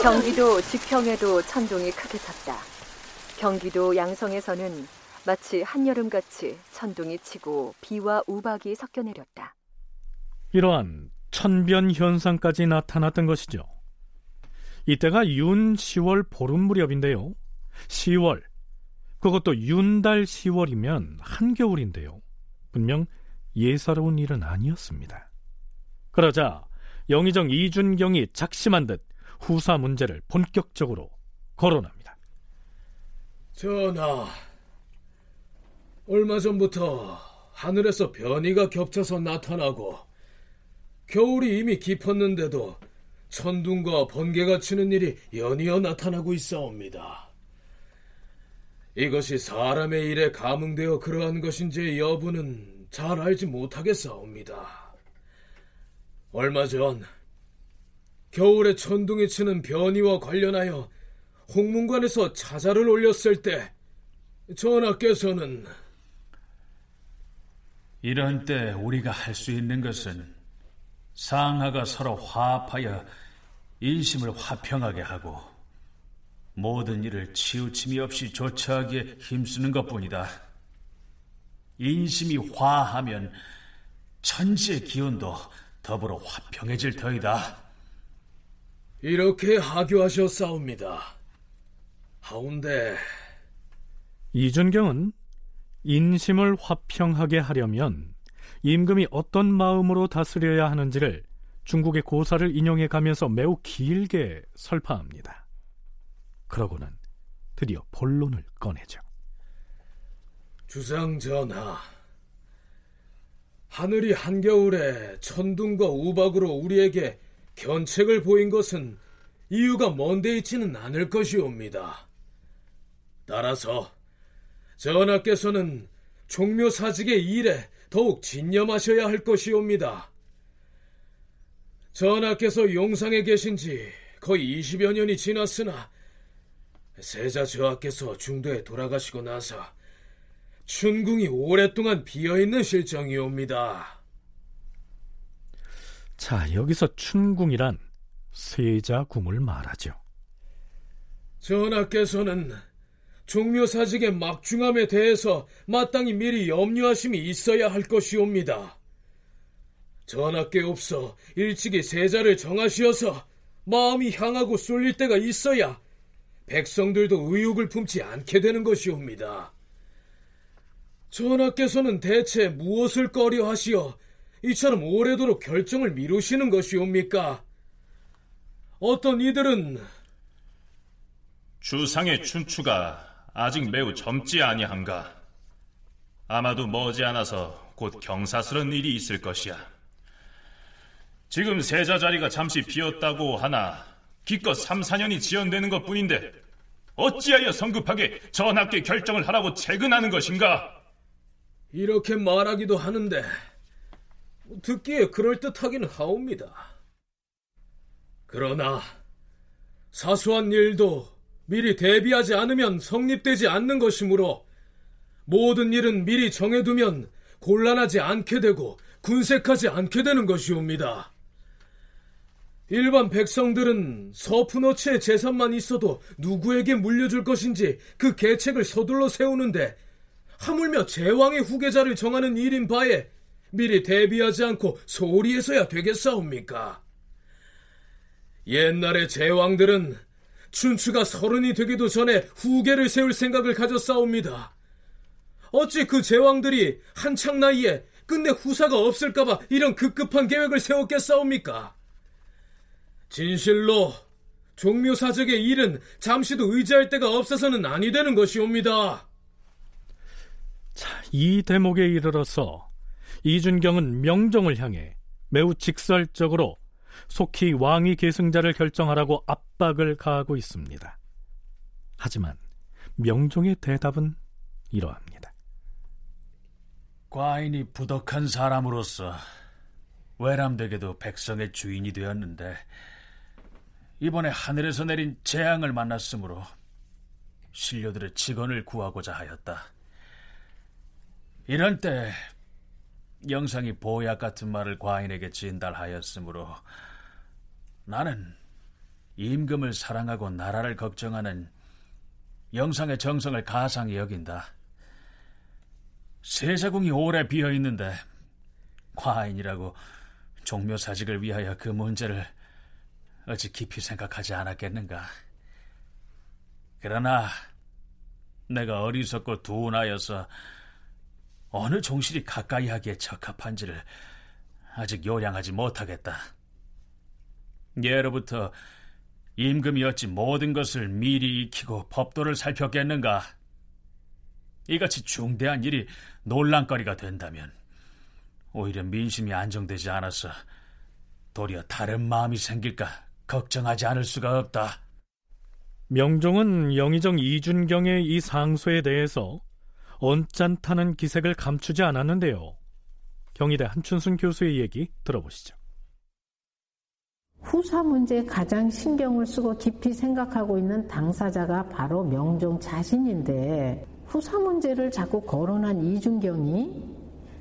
[0.04, 2.58] 경기도 지평에도 천둥이 크게 쳤다.
[3.38, 4.86] 경기도 양성에서는
[5.26, 9.56] 마치 한여름같이 천둥이 치고 비와 우박이 섞여 내렸다.
[10.52, 13.64] 이러한 천변 현상까지 나타났던 것이죠.
[14.88, 17.34] 이때가 윤 10월 보름 무렵인데요.
[17.88, 18.42] 10월,
[19.20, 22.22] 그것도 윤달 10월이면 한겨울인데요.
[22.72, 23.06] 분명
[23.56, 25.30] 예사로운 일은 아니었습니다.
[26.12, 26.66] 그러자
[27.10, 29.06] 영의정 이준경이 작심한 듯
[29.40, 31.10] 후사 문제를 본격적으로
[31.56, 32.18] 거론합니다.
[33.54, 34.28] 전하,
[36.08, 37.20] 얼마 전부터
[37.54, 40.00] 하늘에서 변이가 겹쳐서 나타나고
[41.08, 42.78] 겨울이 이미 깊었는데도
[43.30, 47.31] 천둥과 번개가 치는 일이 연이어 나타나고 있사옵니다.
[48.96, 54.94] 이것이 사람의 일에 감응되어 그러한 것인지 여부는 잘 알지 못하겠사옵니다.
[56.34, 57.04] 얼마 전
[58.32, 60.90] 겨울에 천둥이 치는 변이와 관련하여
[61.54, 63.72] 홍문관에서 차자를 올렸을 때
[64.56, 65.66] 전하께서는
[68.02, 70.34] 이런 때 우리가 할 수 있는 것은
[71.14, 73.06] 상하가 서로 화합하여
[73.80, 75.51] 인심을 화평하게 하고
[76.54, 80.28] 모든 일을 치우침이 없이 조처하기에 힘쓰는 것뿐이다.
[81.78, 83.32] 인심이 화하면
[84.22, 85.36] 천지의 기운도
[85.82, 87.58] 더불어 화평해질 터이다.
[89.02, 91.00] 이렇게 하교하셨사옵니다.
[92.20, 92.96] 하운데
[94.34, 95.12] 이준경은
[95.84, 98.14] 인심을 화평하게 하려면
[98.62, 101.24] 임금이 어떤 마음으로 다스려야 하는지를
[101.66, 105.41] 중국의 고사를 인용해 가면서 매우 길게 설파합니다.
[106.52, 106.90] 그러고는
[107.56, 109.00] 드디어 본론을 꺼내죠.
[110.68, 111.80] 주상 전하,
[113.70, 117.20] 하늘이 한겨울에 천둥과 우박으로 우리에게
[117.56, 118.98] 견책을 보인 것은
[119.50, 122.10] 이유가 먼데 있지는 않을 것이옵니다.
[123.26, 123.90] 따라서
[124.76, 125.88] 전하께서는
[126.28, 130.12] 종묘사직의 일에 더욱 진념하셔야 할 것이옵니다.
[131.94, 135.90] 전하께서 용상에 계신 지 거의 20여 년이 지났으나
[137.00, 139.58] 세자 저하께서 중도에 돌아가시고 나서
[140.66, 144.02] 춘궁이 오랫동안 비어있는 실정이옵니다.
[146.18, 147.80] 자, 여기서 춘궁이란
[148.32, 149.94] 세자궁을 말하죠.
[151.40, 152.54] 전하께서는
[153.26, 158.78] 종묘사직의 막중함에 대해서 마땅히 미리 염려하심이 있어야 할 것이옵니다.
[160.06, 163.26] 전하께 없어 일찍이 세자를 정하시어서
[163.64, 165.80] 마음이 향하고 쏠릴 때가 있어야
[166.48, 169.54] 백성들도 의욕을 품지 않게 되는 것이옵니다.
[171.10, 173.98] 전하께서는 대체 무엇을 꺼려 하시어
[174.44, 177.44] 이처럼 오래도록 결정을 미루시는 것이옵니까?
[178.80, 179.80] 어떤 이들은
[181.60, 185.16] 주상의 춘추가 아직 매우 젊지 아니한가?
[186.28, 189.58] 아마도 머지않아서 곧 경사스런 일이 있을 것이야.
[191.30, 193.86] 지금 세자 자리가 잠시 비었다고 하나
[194.26, 196.32] 기껏 3, 4년이 지연되는 것 뿐인데
[196.96, 200.82] 어찌하여 성급하게 전하께 결정을 하라고 채근하는 것인가?
[201.74, 203.24] 이렇게 말하기도 하는데
[204.62, 206.54] 듣기에 그럴듯하긴 하옵니다.
[208.26, 208.82] 그러나
[209.92, 211.08] 사소한 일도
[211.46, 214.46] 미리 대비하지 않으면 성립되지 않는 것이므로
[215.26, 221.11] 모든 일은 미리 정해두면 곤란하지 않게 되고 군색하지 않게 되는 것이옵니다.
[222.72, 229.76] 일반 백성들은 서푼어치의 재산만 있어도 누구에게 물려줄 것인지 그 계책을 서둘러 세우는데
[230.40, 233.10] 하물며 제왕의 후계자를 정하는 일인 바에
[233.52, 236.82] 미리 대비하지 않고 소홀히 해서야 되겠사옵니까?
[238.48, 239.98] 옛날의 제왕들은
[240.52, 244.56] 춘추가 서른이 되기도 전에 후계를 세울 생각을 가졌사옵니다.
[245.52, 251.81] 어찌 그 제왕들이 한창 나이에 끝내 후사가 없을까봐 이런 급급한 계획을 세웠겠사옵니까?
[253.12, 253.94] 진실로
[254.56, 259.06] 종묘사적의 일은 잠시도 의지할 데가 없어서는 아니 되는 것이옵니다.
[260.74, 262.72] 자, 이 대목에 이르러서
[263.24, 264.96] 이준경은 명종을 향해
[265.30, 266.58] 매우 직설적으로
[267.10, 270.98] 속히 왕위 계승자를 결정하라고 압박을 가하고 있습니다.
[271.98, 272.38] 하지만
[272.96, 274.16] 명종의 대답은
[274.72, 275.34] 이러합니다.
[277.10, 279.14] 과인이 부덕한 사람으로서
[280.18, 282.56] 외람되게도 백성의 주인이 되었는데
[284.02, 286.44] 이번에 하늘에서 내린 재앙을 만났으므로
[287.52, 289.64] 신료들의 직언을 구하고자 하였다.
[291.46, 292.12] 이런 때
[293.30, 296.50] 영상이 보약 같은 말을 과인에게 진달하였으므로
[297.86, 298.36] 나는
[299.18, 301.52] 임금을 사랑하고 나라를 걱정하는
[302.56, 304.48] 영상의 정성을 가상히 여긴다.
[306.24, 307.94] 세자궁이 오래 비어 있는데
[308.96, 309.76] 과인이라고
[310.44, 312.26] 종묘사직을 위하여 그 문제를
[313.28, 315.06] 어찌 깊이 생각하지 않았겠는가.
[316.80, 317.28] 그러나
[318.50, 320.28] 내가 어리석고 둔하여서
[321.52, 323.82] 어느 종실이 가까이 하기에 적합한지를
[324.76, 326.16] 아직 요량하지 못하겠다.
[327.82, 328.52] 예로부터
[329.36, 333.22] 임금이 어찌 모든 것을 미리 익히고 법도를 살폈겠는가?
[334.68, 335.88] 이같이 중대한 일이
[336.24, 337.52] 논란거리가 된다면
[338.54, 340.30] 오히려 민심이 안정되지 않아서
[341.34, 344.82] 도리어 다른 마음이 생길까 걱정하지 않을 수가 없다.
[345.88, 349.40] 명종은 영의정 이준경의 이 상소에 대해서
[350.00, 352.58] 언짢다는 기색을 감추지 않았는데요.
[353.34, 355.56] 경희대 한춘순 교수의 얘기 들어보시죠.
[357.42, 365.22] 후사 문제에 가장 신경을 쓰고 깊이 생각하고 있는 당사자가 바로 명종 자신인데 후사 문제를 자꾸
[365.22, 366.84] 거론한 이준경이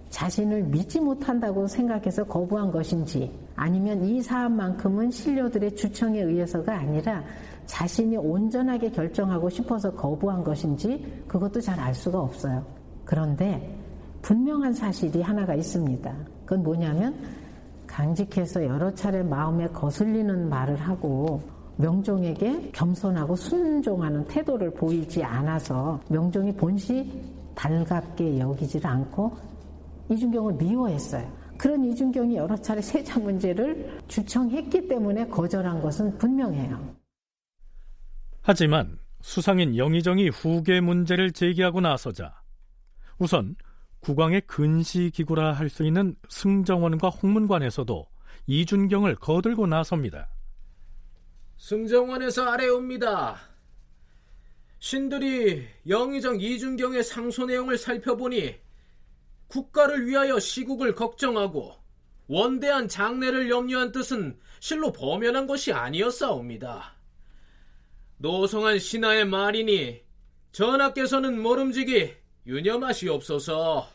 [0.09, 7.23] 자신을 믿지 못한다고 생각해서 거부한 것인지 아니면 이 사안만큼은 신료들의 주청에 의해서가 아니라
[7.66, 12.64] 자신이 온전하게 결정하고 싶어서 거부한 것인지 그것도 잘 알 수가 없어요.
[13.05, 13.79] 그런데
[14.23, 16.11] 분명한 사실이 하나가 있습니다.
[16.46, 17.14] 그건 뭐냐면
[17.87, 21.42] 강직해서 여러 차례 마음에 거슬리는 말을 하고
[21.77, 27.13] 명종에게 겸손하고 순종하는 태도를 보이지 않아서 명종이 본시
[27.54, 29.33] 달갑게 여기질 않고
[30.08, 31.39] 이준경을 미워했어요.
[31.61, 36.96] 그런 이준경이 여러 차례 세자 문제를 주청했기 때문에 거절한 것은 분명해요.
[38.40, 42.40] 하지만 수상인 영의정이 후계 문제를 제기하고 나서자
[43.19, 43.56] 우선
[44.00, 48.06] 국왕의 근시 기구라 할 수 있는 승정원과 홍문관에서도
[48.46, 50.31] 이준경을 거들고 나섭니다.
[51.58, 53.37] 승정원에서 아래옵니다.
[54.79, 58.69] 신들이 영의정 이준경의 상소 내용을 살펴보니
[59.51, 61.77] 국가를 위하여 시국을 걱정하고
[62.27, 66.94] 원대한 장래를 염려한 뜻은 실로 범연한 것이 아니었사옵니다.
[68.19, 70.03] 노성한 신하의 말이니
[70.53, 72.15] 전하께서는 모름지기
[72.46, 73.88] 유념하시옵소서.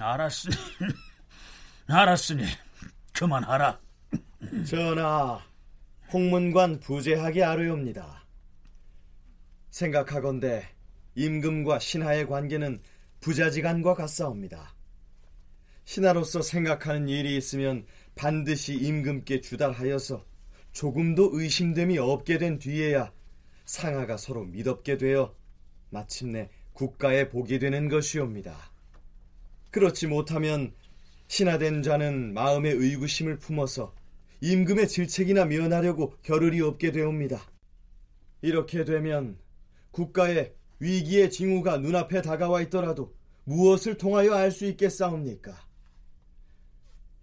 [0.00, 0.54] 알았으니,
[1.86, 2.44] 알았으니
[3.12, 3.78] 그만하라.
[4.66, 5.40] 전하,
[6.12, 8.24] 홍문관 부재하기 아뢰옵니다.
[9.70, 10.68] 생각하건대
[11.14, 12.80] 임금과 신하의 관계는
[13.20, 14.73] 부자지간과 같사옵니다.
[15.84, 20.24] 신하로서 생각하는 일이 있으면 반드시 임금께 주달하여서
[20.72, 23.12] 조금도 의심됨이 없게 된 뒤에야
[23.64, 25.34] 상하가 서로 믿업게 되어
[25.90, 28.72] 마침내 국가에 복이 되는 것이옵니다.
[29.70, 30.72] 그렇지 못하면
[31.28, 33.94] 신하된 자는 마음의 의구심을 품어서
[34.40, 37.40] 임금의 질책이나 면하려고 겨를이 없게 되옵니다.
[38.42, 39.38] 이렇게 되면
[39.90, 43.14] 국가의 위기의 징후가 눈앞에 다가와 있더라도
[43.44, 45.56] 무엇을 통하여 알 수 있겠사옵니까?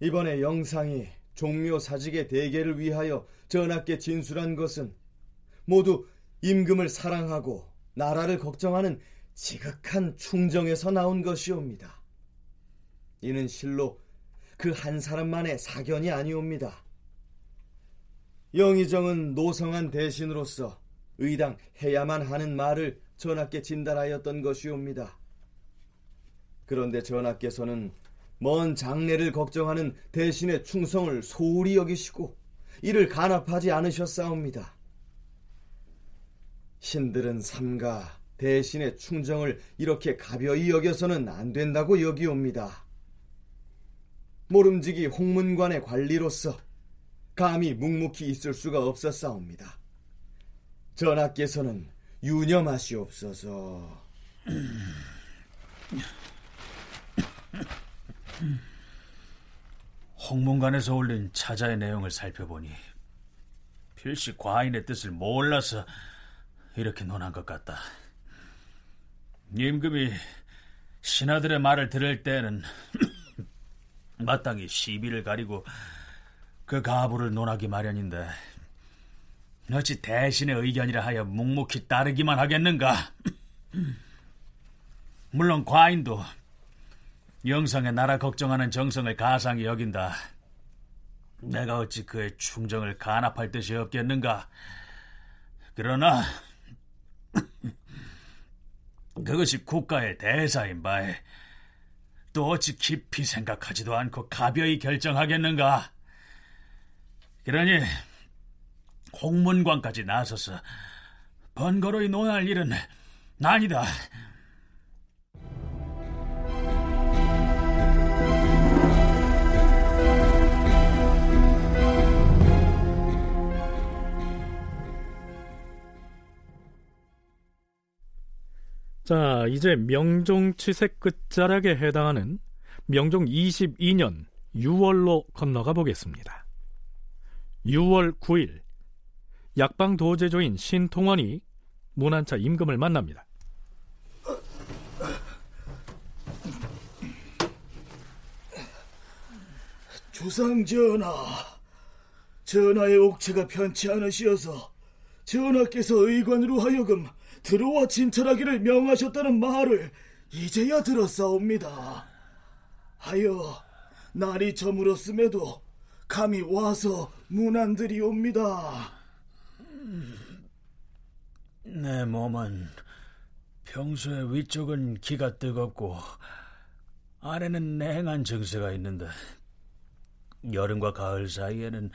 [0.02, 4.92] 이번에 영상이 종묘 사직의 대계를 위하여 전하께 진술한 것은
[5.64, 6.08] 모두
[6.40, 8.98] 임금을 사랑하고 나라를 걱정하는
[9.34, 12.02] 지극한 충정에서 나온 것이옵니다.
[13.20, 14.00] 이는 실로
[14.58, 16.84] 그 한 사람만의 사견이 아니옵니다.
[18.54, 20.80] 영의정은 노성한 대신으로서
[21.18, 25.16] 의당 해야만 하는 말을 전하께 진달하였던 것이옵니다.
[26.66, 27.92] 그런데 전하께서는
[28.42, 32.36] 먼 장래를 걱정하는 대신의 충성을 소홀히 여기시고
[32.82, 34.76] 이를 간합하지 않으셨사옵니다.
[36.80, 42.84] 신들은 삼가 대신의 충정을 이렇게 가벼이 여겨서는 안 된다고 여기옵니다.
[44.48, 46.58] 모름지기 홍문관의 관리로서
[47.36, 49.78] 감히 묵묵히 있을 수가 없었사옵니다.
[50.96, 51.86] 전하께서는
[52.24, 54.02] 유념하시옵소서.
[60.28, 62.70] 홍문관에서 올린 차자의 내용을 살펴보니
[63.96, 65.84] 필시 과인의 뜻을 몰라서
[66.76, 67.76] 이렇게 논한 것 같다.
[69.56, 70.12] 임금이
[71.02, 72.62] 신하들의 말을 들을 때는
[74.18, 75.64] 마땅히 시비를 가리고
[76.64, 78.28] 그 가부를 논하기 마련인데
[79.72, 83.12] 어찌 대신의 의견이라 하여 묵묵히 따르기만 하겠는가?
[85.30, 86.22] 물론 과인도
[87.44, 90.14] 영상의 나라 걱정하는 정성을 가상히 여긴다.
[91.40, 94.48] 내가 어찌 그의 충정을 간합할 뜻이 없겠는가?
[95.74, 96.22] 그러나
[99.14, 101.16] 그것이 국가의 대사인 바에
[102.32, 105.90] 또 어찌 깊이 생각하지도 않고 가벼이 결정하겠는가?
[107.44, 107.80] 그러니
[109.20, 110.60] 홍문관까지 나서서
[111.56, 112.70] 번거로이 논할 일은
[113.42, 113.84] 아니다.
[129.04, 132.38] 자, 이제 명종 치색 끝자락에 해당하는
[132.86, 136.46] 명종 22년 6월로 건너가 보겠습니다.
[137.66, 138.60] 6월 9일
[139.58, 141.40] 약방 도제조인 신통원이
[141.94, 143.26] 문한차 임금을 만납니다.
[150.12, 151.12] 주상 전하,
[152.44, 154.72] 전하의 옥체가 편치 않으시어서
[155.24, 157.08] 전하께서 의관으로 하여금
[157.42, 159.90] 들어와 진찰하기를 명하셨다는 말을
[160.32, 162.06] 이제야 들었사옵니다.
[162.98, 163.62] 하여
[164.12, 165.62] 날이 저물었음에도
[166.06, 168.92] 감히 와서 문안드리옵니다.
[171.64, 172.68] 내 몸은
[173.64, 175.96] 평소에 위쪽은 기가 뜨겁고
[177.20, 179.06] 아래는 냉한 증세가 있는데
[180.52, 181.90] 여름과 가을 사이에는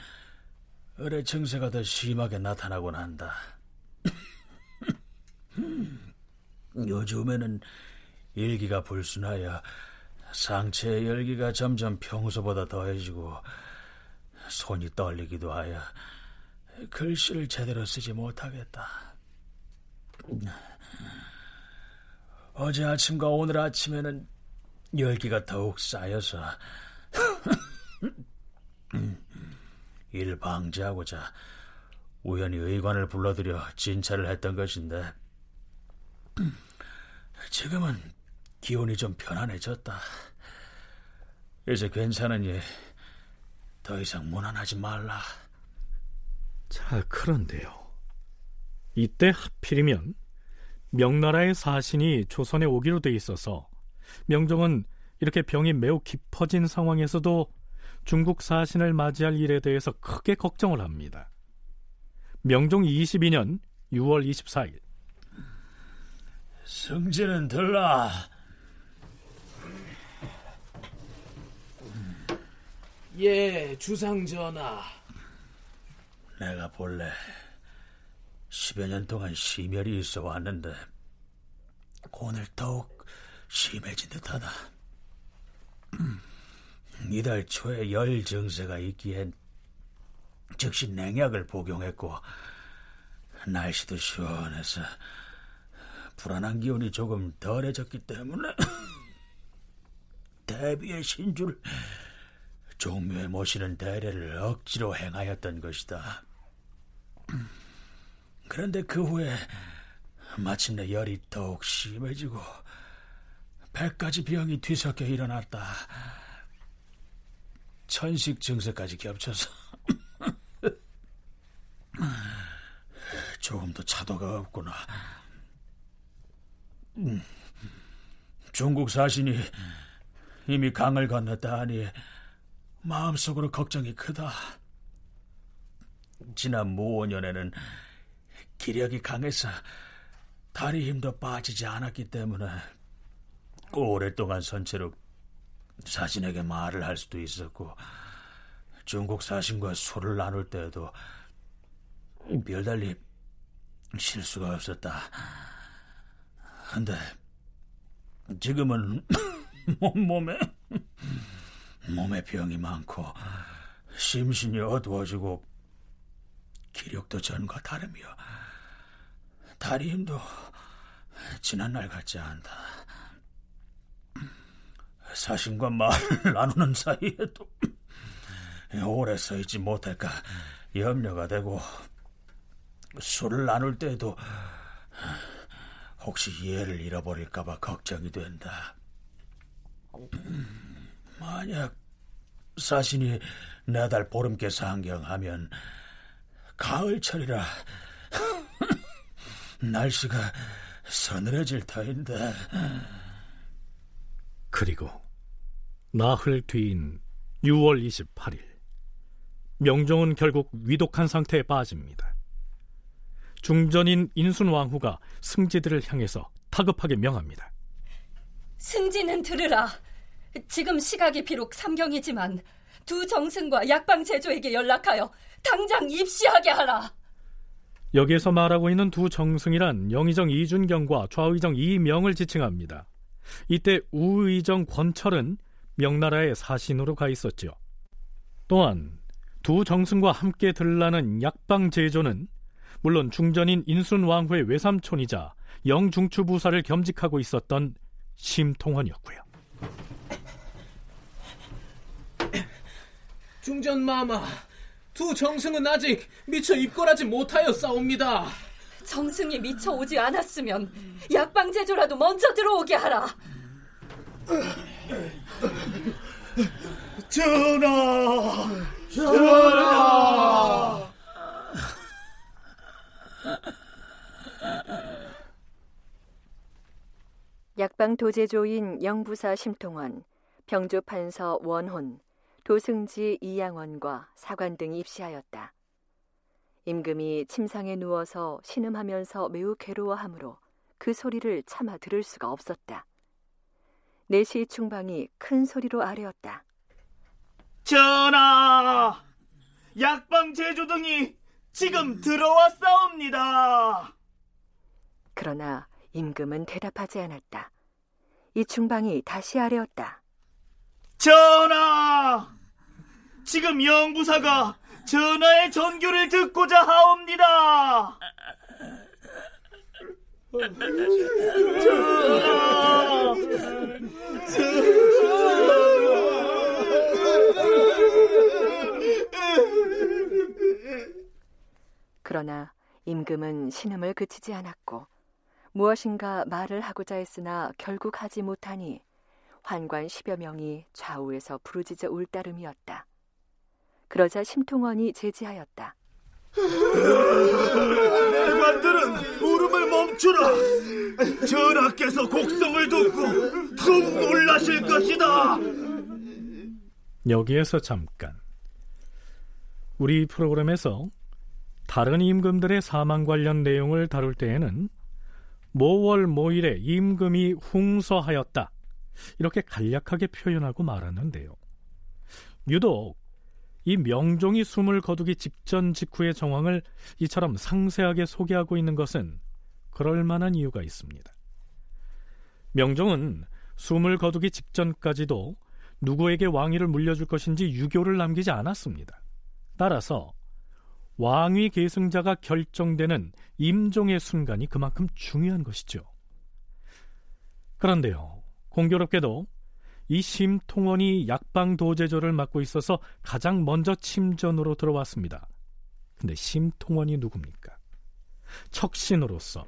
[1.00, 3.34] 을의 증세가 더 심하게 나타나곤 한다.
[6.76, 7.60] 요즘에는
[8.36, 9.62] 일기가 불순하여
[10.32, 13.36] 상체의 열기가 점점 평소보다 더해지고
[14.50, 15.80] 손이 떨리기도 하여
[16.90, 19.16] 글씨를 제대로 쓰지 못하겠다.
[22.54, 24.28] 어제 아침과 오늘 아침에는
[24.98, 26.42] 열기가 더욱 쌓여서
[30.12, 31.22] 이를 방지하고자
[32.24, 35.14] 우연히 의관을 불러들여 진찰을 했던 것인데
[37.50, 37.96] 지금은
[38.62, 40.00] 기온이 좀 편안해졌다.
[41.70, 42.60] 이제 괜찮으니
[43.84, 45.20] 더 이상 무난하지 말라.
[46.70, 47.88] 자, 그런데요.
[48.96, 50.14] 이때 하필이면
[50.90, 53.68] 명나라의 사신이 조선에 오기로 돼 있어서
[54.26, 54.86] 명종은
[55.20, 57.52] 이렇게 병이 매우 깊어진 상황에서도
[58.06, 61.30] 중국 사신을 맞이할 일에 대해서 크게 걱정을 합니다.
[62.42, 63.60] 명종 22년
[63.92, 64.87] 6월 24일
[66.68, 68.12] 승진은 들라.
[73.18, 74.84] 예, 주상 전하.
[76.40, 77.10] 내가 본래
[78.50, 80.74] 10여 년 동안 심혈이 있어 왔는데
[82.12, 83.06] 오늘 더욱
[83.48, 84.52] 심해진 듯하다.
[87.10, 89.32] 이달 초에 열 증세가 있기엔
[90.58, 92.14] 즉시 냉약을 복용했고
[93.48, 94.82] 날씨도 시원해서
[96.18, 98.54] 불안한 기운이 조금 덜해졌기 때문에
[100.48, 101.60] 대비의 신주를
[102.78, 106.24] 종묘에 모시는 대례를 억지로 행하였던 것이다.
[108.50, 109.36] 그런데 그 후에
[110.38, 112.42] 마침내 열이 더욱 심해지고
[113.74, 115.66] 백 가지 병이 뒤섞여 일어났다.
[117.88, 119.50] 천식 증세까지 겹쳐서
[123.40, 124.74] 조금도 차도가 없구나.
[126.98, 127.22] 음,
[128.52, 129.38] 중국 사신이
[130.48, 131.88] 이미 강을 건넜다 하니
[132.82, 134.32] 마음속으로 걱정이 크다.
[136.34, 137.52] 지난 무오년에는
[138.58, 139.48] 기력이 강해서
[140.52, 142.48] 다리 힘도 빠지지 않았기 때문에
[143.74, 144.92] 오랫동안 선체로
[145.86, 147.76] 사신에게 말을 할 수도 있었고
[148.86, 150.92] 중국 사신과 술을 나눌 때에도
[152.44, 152.96] 별달리
[154.00, 155.00] 실수가 없었다.
[156.74, 156.98] 근데
[158.40, 159.06] 지금은
[159.96, 160.38] 몸에
[161.88, 163.06] 몸에 병이 많고
[163.98, 165.44] 심신이 어두워지고
[166.74, 168.06] 기력도 전과 다름이요.
[169.58, 170.20] 다리 힘도
[171.42, 172.52] 지난날 같지 않다.
[175.14, 177.50] 사신과 말을 나누는 사이에도
[178.86, 180.10] 오래 서 있지 못할까
[180.76, 181.60] 염려가 되고
[183.00, 184.16] 술을 나눌 때도
[186.08, 188.78] 혹시 이해를 잃어버릴까봐 걱정이 된다.
[191.20, 191.76] 만약
[192.56, 193.20] 사신이
[193.66, 195.50] 내달 보름께 상경하면
[196.56, 197.44] 가을철이라
[199.60, 200.18] 날씨가
[200.86, 202.34] 서늘해질 터인데.
[204.50, 204.90] 그리고
[205.92, 207.02] 나흘 뒤인
[207.44, 208.40] 6월 28일
[209.58, 212.17] 명종은 결국 위독한 상태에 빠집니다.
[213.42, 217.52] 중전인 인순왕후가 승지들을 향해서 타급하게 명합니다.
[218.58, 219.68] 승지는 들으라.
[220.48, 222.42] 지금 시각이 비록 삼경이지만
[222.86, 225.12] 두 정승과 약방 제조에게 연락하여
[225.44, 226.92] 당장 입시하게 하라.
[227.94, 232.86] 여기에서 말하고 있는 두 정승이란 영의정 이준경과 좌의정 이명을 지칭합니다.
[233.48, 235.38] 이때 우의정 권철은
[235.76, 237.52] 명나라의 사신으로 가 있었죠.
[238.48, 239.00] 또한
[239.44, 242.28] 두 정승과 함께 들라는 약방 제조는
[242.82, 245.34] 물론 중전인 인순왕후의 외삼촌이자
[245.66, 247.76] 영중추부사를 겸직하고 있었던
[248.16, 249.18] 심통원이었고요.
[253.42, 254.24] 중전 마마,
[254.94, 258.28] 두 정승은 아직 미처 입궐하지 못하여 싸웁니다.
[258.84, 260.72] 정승이 미처 오지 않았으면
[261.14, 263.08] 약방 제조라도 먼저 들어오게 하라.
[267.10, 268.50] 전하!
[268.90, 270.88] 전하!
[277.58, 280.04] 약방 도제조인 영부사 심통원,
[280.46, 282.00] 병조 판서 원혼,
[282.44, 285.54] 도승지 이양원과 사관 등이 입시하였다.
[286.66, 290.38] 임금이 침상에 누워서 신음하면서 매우 괴로워하므로
[290.78, 292.86] 그 소리를 차마 들을 수가 없었다.
[294.06, 296.44] 내시 충방이 큰 소리로 아뢰었다.
[297.64, 299.04] 전하!
[299.80, 301.16] 약방 제조 등이
[301.58, 303.92] 지금 들어왔사옵니다.
[305.16, 307.50] 그러나 임금은 대답하지 않았다.
[308.36, 310.04] 이 충방이 다시 아뢰었다.
[311.00, 312.30] 전하!
[313.26, 314.56] 지금 영부사가
[314.86, 317.98] 전하의 전교를 듣고자 하옵니다.
[321.64, 322.68] 전하!
[332.08, 332.54] 그러나
[332.86, 334.88] 임금은 신음을 그치지 않았고
[335.52, 338.82] 무엇인가 말을 하고자 했으나 결국 하지 못하니
[339.44, 342.86] 환관 십여 명이 좌우에서 부르짖어 울 따름이었다.
[343.90, 345.76] 그러자 심통원이 제지하였다.
[348.14, 350.30] 내관들은 울음을 멈추라.
[351.28, 355.38] 전하께서 곡성을 듣고 더욱 놀라실 것이다.
[357.10, 358.14] 여기에서 잠깐
[359.78, 360.90] 우리 프로그램에서
[361.68, 364.70] 다른 임금들의 사망 관련 내용을 다룰 때에는
[365.52, 368.52] 모월 모일에 임금이 흉서하였다
[369.20, 371.36] 이렇게 간략하게 표현하고 말았는데요.
[372.50, 372.96] 유독
[373.66, 376.62] 이 명종이 숨을 거두기 직전 직후의 정황을
[377.00, 379.20] 이처럼 상세하게 소개하고 있는 것은
[379.72, 381.12] 그럴 만한 이유가 있습니다.
[382.54, 383.26] 명종은
[383.58, 385.36] 숨을 거두기 직전까지도
[385.82, 389.02] 누구에게 왕위를 물려줄 것인지 유교를 남기지 않았습니다.
[389.58, 390.14] 따라서
[390.98, 395.84] 왕위 계승자가 결정되는 임종의 순간이 그만큼 중요한 것이죠.
[397.58, 399.28] 그런데요, 공교롭게도
[399.90, 405.28] 이 심통원이 약방도제조를 맡고 있어서 가장 먼저 침전으로 들어왔습니다.
[405.98, 407.58] 근데 심통원이 누굽니까?
[408.52, 409.46] 척신으로서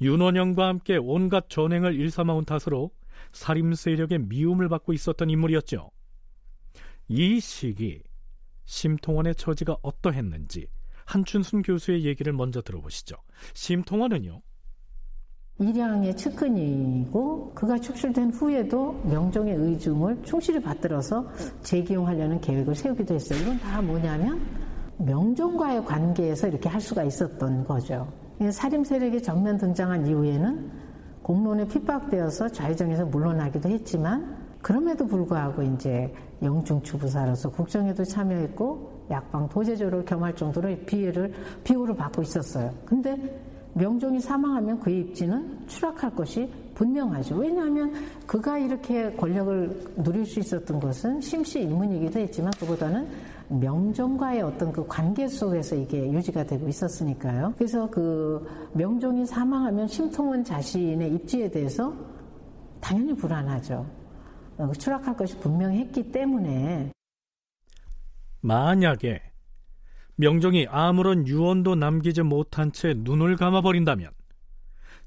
[0.00, 2.90] 윤원영과 함께 온갖 전횡을 일삼아온 탓으로
[3.32, 5.90] 살림 세력의 미움을 받고 있었던 인물이었죠.
[7.08, 8.02] 이 시기
[8.64, 10.68] 심통원의 처지가 어떠했는지
[11.10, 13.16] 한춘순 교수의 얘기를 먼저 들어보시죠.
[13.54, 14.40] 심통원은요.
[15.58, 21.28] 일양의 측근이고 그가 축출된 후에도 명종의 의중을 충실히 받들어서
[21.62, 23.40] 재기용하려는 계획을 세우기도 했어요.
[23.42, 24.40] 이건 다 뭐냐면
[24.98, 28.10] 명종과의 관계에서 이렇게 할 수가 있었던 거죠.
[28.52, 30.70] 살림 세력이 정면 등장한 이후에는
[31.22, 40.76] 공론에 핍박되어서 좌의정에서 물러나기도 했지만 그럼에도 불구하고 이제 영중추부사로서 국정에도 참여했고 약방 도제조를 겸할 정도로
[40.86, 41.32] 비애를
[41.64, 42.72] 비호를 받고 있었어요.
[42.84, 43.16] 근데
[43.74, 47.36] 명종이 사망하면 그의 입지는 추락할 것이 분명하죠.
[47.36, 47.92] 왜냐하면
[48.26, 53.06] 그가 이렇게 권력을 누릴 수 있었던 것은 심시 인문이기도 했지만 그보다는
[53.48, 57.54] 명종과의 어떤 그 관계 속에서 이게 유지가 되고 있었으니까요.
[57.56, 61.92] 그래서 그 명종이 사망하면 심통원 자신의 입지에 대해서
[62.80, 63.86] 당연히 불안하죠.
[64.58, 66.92] 어, 추락할 것이 분명했기 때문에
[68.40, 69.22] 만약에
[70.16, 74.10] 명종이 아무런 유언도 남기지 못한 채 눈을 감아버린다면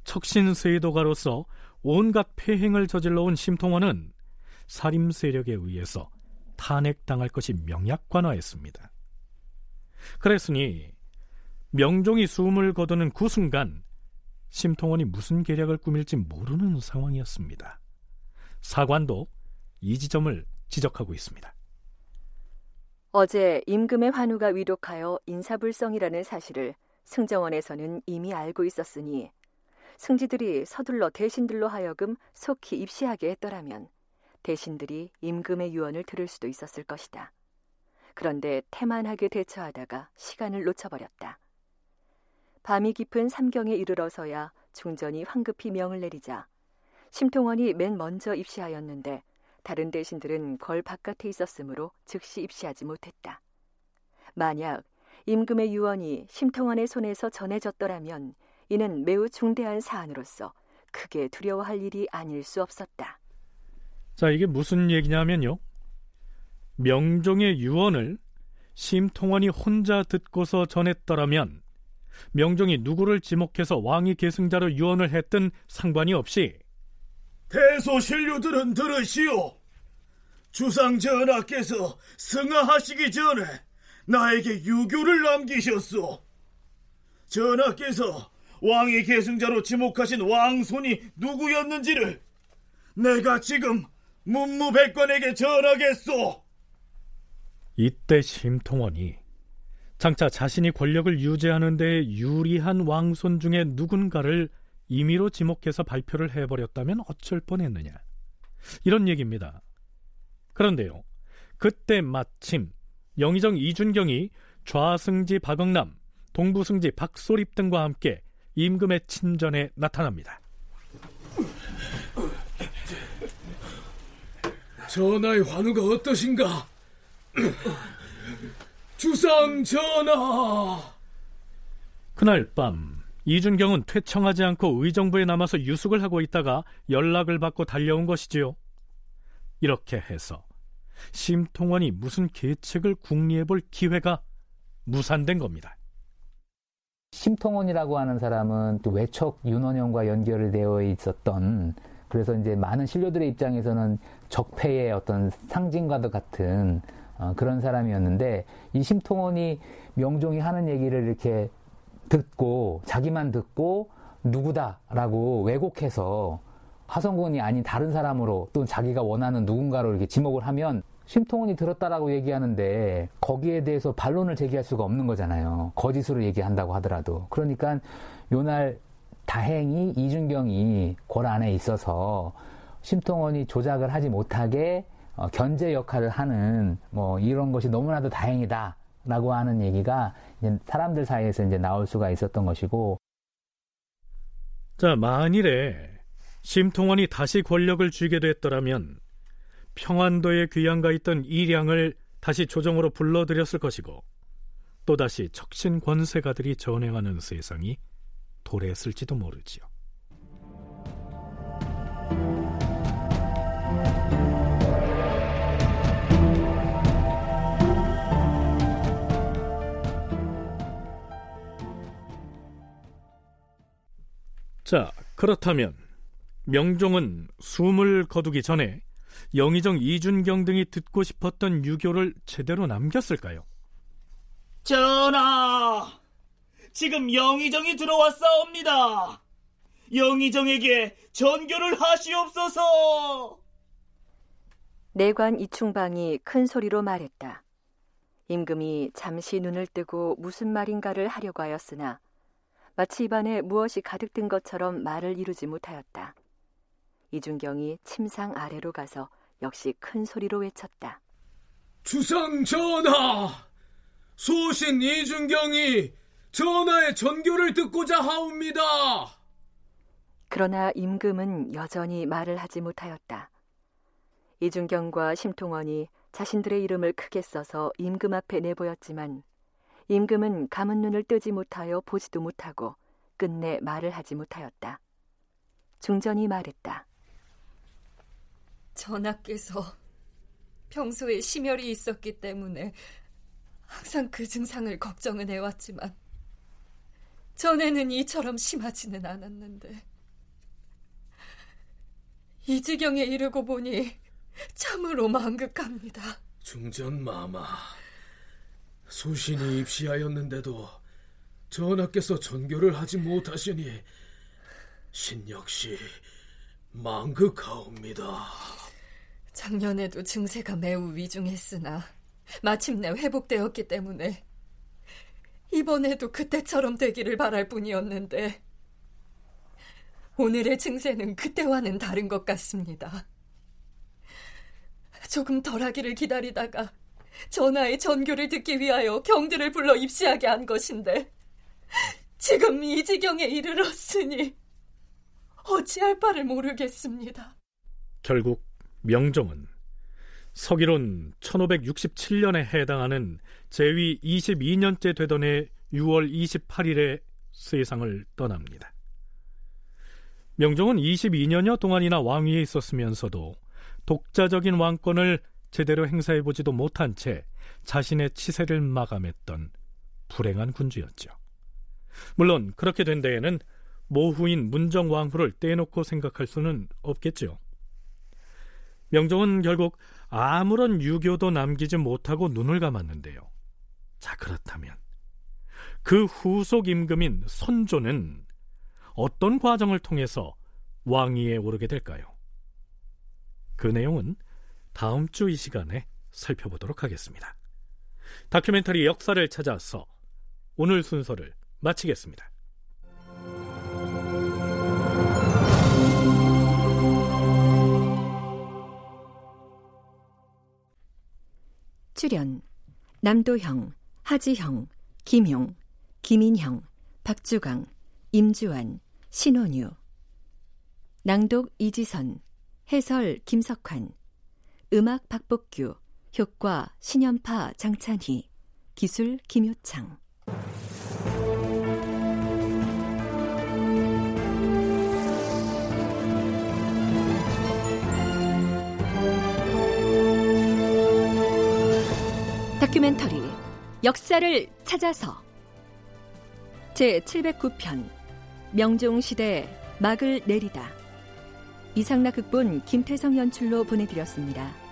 [0.04, 1.46] 척신세도가로서
[1.82, 4.12] 온갖 폐행을 저질러온 심통원은
[4.68, 6.10] 살림 세력에 의해서
[6.56, 8.92] 탄핵당할 것이 명약관화했습니다.
[10.20, 10.92] 그랬으니
[11.72, 13.84] 명종이 숨을 거두는 그 순간
[14.50, 17.80] 심통원이 무슨 계략을 꾸밀지 모르는 상황이었습니다.
[18.62, 19.28] 사관도
[19.82, 21.54] 이 지점을 지적하고 있습니다.
[23.16, 29.30] 어제 임금의 환우가 위독하여 인사불성이라는 사실을 승정원에서는 이미 알고 있었으니
[29.98, 33.88] 승지들이 서둘러 대신들로 하여금 속히 입시하게 했더라면
[34.42, 37.32] 대신들이 임금의 유언을 들을 수도 있었을 것이다.
[38.16, 41.38] 그런데 태만하게 대처하다가 시간을 놓쳐버렸다.
[42.64, 46.48] 밤이 깊은 삼경에 이르러서야 중전이 황급히 명을 내리자
[47.12, 49.22] 심통원이 맨 먼저 입시하였는데
[49.64, 53.42] 다른 대신들은 걸 바깥에 있었으므로 즉시 입시하지 못했다.
[54.36, 54.84] 만약
[55.26, 58.36] 임금의 유언이 심통원의 손에서 전해졌더라면
[58.70, 60.54] 이는 매우 중대한 사안으로서
[60.92, 63.20] 크게 두려워할 일이 아닐 수 없었다.
[64.16, 65.58] 자, 이게 무슨 얘기냐면요.
[66.76, 68.18] 명종의 유언을
[68.76, 71.62] 심통원이 혼자 듣고서 전했더라면
[72.32, 76.58] 명종이 누구를 지목해서 왕위 계승자로 유언을 했든 상관이 없이
[77.54, 79.56] 대소신료들은 들으시오.
[80.52, 83.44] 주상 전하께서 승하하시기 전에
[84.06, 86.20] 나에게 유교를 남기셨소.
[87.28, 88.32] 전하께서
[88.62, 92.22] 왕위 계승자로 지목하신 왕손이 누구였는지를
[92.96, 93.84] 내가 지금
[94.24, 96.44] 문무백관에게 전하겠소.
[97.76, 99.16] 이때 심통원이
[100.00, 104.50] 장차 자신이 권력을 유지하는 데 유리한 왕손 중에 누군가를
[104.88, 107.92] 임의로 지목해서 발표를 해버렸다면 어쩔 뻔했느냐.
[108.84, 109.62] 이런 얘기입니다.
[110.54, 111.04] 그런데요.
[111.58, 112.72] 그때 마침
[113.18, 114.30] 영의정 이준경이
[114.66, 115.96] 좌승지 박응남,
[116.34, 118.22] 동부승지 박소립 등과 함께
[118.56, 120.40] 임금의 친전에 나타납니다.
[124.90, 126.68] 전하의 환우가 어떠신가?
[128.98, 130.94] 주상 전하!
[132.14, 138.56] 그날 밤 이준경은 퇴청하지 않고 의정부에 남아서 유숙을 하고 있다가 연락을 받고 달려온 것이지요.
[139.62, 140.44] 이렇게 해서
[141.14, 144.22] 심통원이 무슨 계책을 궁리해 볼 기회가
[144.84, 145.78] 무산된 겁니다.
[147.12, 151.76] 심통원이라고 하는 사람은 또 외척 윤원영과 연결이 되어 있었던
[152.10, 154.00] 그래서 이제 많은 신료들의 입장에서는
[154.30, 156.82] 적폐의 어떤 상징과도 같은
[157.18, 159.60] 어, 그런 사람이었는데 이 심통원이
[159.94, 161.50] 명종이 하는 얘기를 이렇게
[162.14, 163.90] 듣고 자기만 듣고
[164.24, 166.40] 누구다라고 왜곡해서
[166.86, 173.64] 화성군이 아닌 다른 사람으로 또 자기가 원하는 누군가로 이렇게 지목을 하면 심통원이 들었다라고 얘기하는데 거기에
[173.64, 175.72] 대해서 반론을 제기할 수가 없는 거잖아요.
[175.74, 177.26] 거짓으로 얘기한다고 하더라도.
[177.30, 177.80] 그러니까
[178.32, 178.78] 요날
[179.26, 182.34] 다행히 이준경이 궐 안에 있어서
[182.84, 184.86] 심통원이 조작을 하지 못하게
[185.16, 190.14] 어, 견제 역할을 하는 뭐 이런 것이 너무나도 다행이다라고 하는 얘기가
[190.66, 192.98] 사람들 사이에서 이제 나올 수가 있었던 것이고.
[194.78, 195.94] 자 만일에
[196.42, 199.00] 심통원이 다시 권력을 쥐게 됐더라면
[199.76, 204.04] 평안도에 귀양가 있던 이량을 다시 조정으로 불러들였을 것이고
[204.86, 207.78] 또다시 척신 권세가들이 전행하는 세상이
[208.44, 209.64] 도래했을지도 모르지요.
[224.64, 225.76] 자, 그렇다면
[226.46, 228.82] 명종은 숨을 거두기 전에
[229.36, 233.44] 영의정 이준경 등이 듣고 싶었던 유교를 제대로 남겼을까요?
[234.64, 236.00] 전하,
[236.72, 239.22] 지금 영의정이 들어왔사옵니다.
[239.94, 243.40] 영의정에게 전교를 하시옵소서.
[244.94, 247.44] 내관 이충방이 큰 소리로 말했다.
[248.30, 252.00] 임금이 잠시 눈을 뜨고 무슨 말인가를 하려고 하였으나
[252.76, 256.16] 마치 입안에 무엇이 가득 든 것처럼 말을 이루지 못하였다.
[257.12, 259.10] 이준경이 침상 아래로 가서
[259.44, 261.00] 역시 큰 소리로 외쳤다.
[261.84, 263.48] 주상 전하!
[264.16, 265.94] 소신 이준경이
[266.32, 268.62] 전하의 전교를 듣고자 하옵니다.
[270.30, 273.30] 그러나 임금은 여전히 말을 하지 못하였다.
[274.40, 279.24] 이준경과 심통원이 자신들의 이름을 크게 써서 임금 앞에 내보였지만
[279.88, 282.76] 임금은 감은 눈을 뜨지 못하여 보지도 못하고
[283.18, 284.80] 끝내 말을 하지 못하였다.
[285.80, 286.86] 중전이 말했다.
[288.74, 289.78] 전하께서
[290.70, 292.74] 평소에 심혈이 있었기 때문에
[293.66, 295.96] 항상 그 증상을 걱정은 해왔지만
[297.36, 299.84] 전에는 이처럼 심하지는 않았는데
[302.48, 304.00] 이 지경에 이르고 보니
[304.54, 306.02] 참으로 망극합니다.
[306.42, 307.46] 중전 마마
[308.94, 310.70] 소신이 입시하였는데도
[311.50, 313.82] 전하께서 전교를 하지 못하시니
[314.92, 315.80] 신 역시
[316.72, 318.28] 망극하옵니다.
[319.34, 321.84] 작년에도 증세가 매우 위중했으나
[322.44, 324.24] 마침내 회복되었기 때문에
[325.52, 328.44] 이번에도 그때처럼 되기를 바랄 뿐이었는데
[330.18, 333.08] 오늘의 증세는 그때와는 다른 것 같습니다.
[335.10, 336.72] 조금 덜하기를 기다리다가
[337.30, 341.12] 전하의 전교를 듣기 위하여 경들을 불러 입시하게 한 것인데
[342.18, 344.36] 지금 이 지경에 이르렀으니
[345.44, 347.36] 어찌할 바를 모르겠습니다.
[348.02, 348.44] 결국
[348.82, 349.48] 명종은
[350.34, 357.02] 서기론 1567년에 해당하는 제위 22년째 되던 해 6월 28일에
[357.32, 358.74] 세상을 떠납니다.
[360.36, 363.36] 명종은 22년여 동안이나 왕위에 있었으면서도
[363.86, 365.20] 독자적인 왕권을
[365.54, 367.24] 제대로 행사해보지도 못한 채
[367.64, 369.52] 자신의 치세를 마감했던
[370.10, 371.12] 불행한 군주였죠.
[372.16, 373.38] 물론 그렇게 된 데에는
[373.86, 377.38] 모후인 문정왕후를 떼놓고 생각할 수는 없겠죠.
[378.90, 379.78] 명종은 결국
[380.10, 383.22] 아무런 유교도 남기지 못하고 눈을 감았는데요.
[384.00, 384.76] 자, 그렇다면
[385.84, 388.26] 그 후속 임금인 선조는
[388.96, 390.36] 어떤 과정을 통해서
[390.86, 392.12] 왕위에 오르게 될까요?
[393.56, 394.16] 그 내용은
[394.74, 397.36] 다음 주 이 시간에 살펴보도록 하겠습니다.
[398.30, 399.86] 다큐멘터리 역사를 찾아서
[400.56, 402.30] 오늘 순서를 마치겠습니다.
[411.94, 412.42] 출연
[413.02, 414.68] 남도형, 하지형,
[415.06, 415.56] 김용,
[416.02, 416.64] 김인형,
[417.04, 417.66] 박주강,
[418.12, 419.70] 임주환, 신원유
[421.04, 422.20] 낭독 이지선
[422.72, 423.90] 해설 김석환
[424.74, 425.76] 음악 박복규
[426.18, 428.28] 효과 신연파 장찬희
[428.74, 429.98] 기술 김효창.
[442.60, 443.22] 다큐멘터리
[443.84, 445.22] 역사를 찾아서.
[446.74, 447.88] 제 709편
[448.54, 450.68] 명종시대 막을 내리다.
[451.76, 454.63] 이상락 극본 김태성 연출로 보내드렸습니다.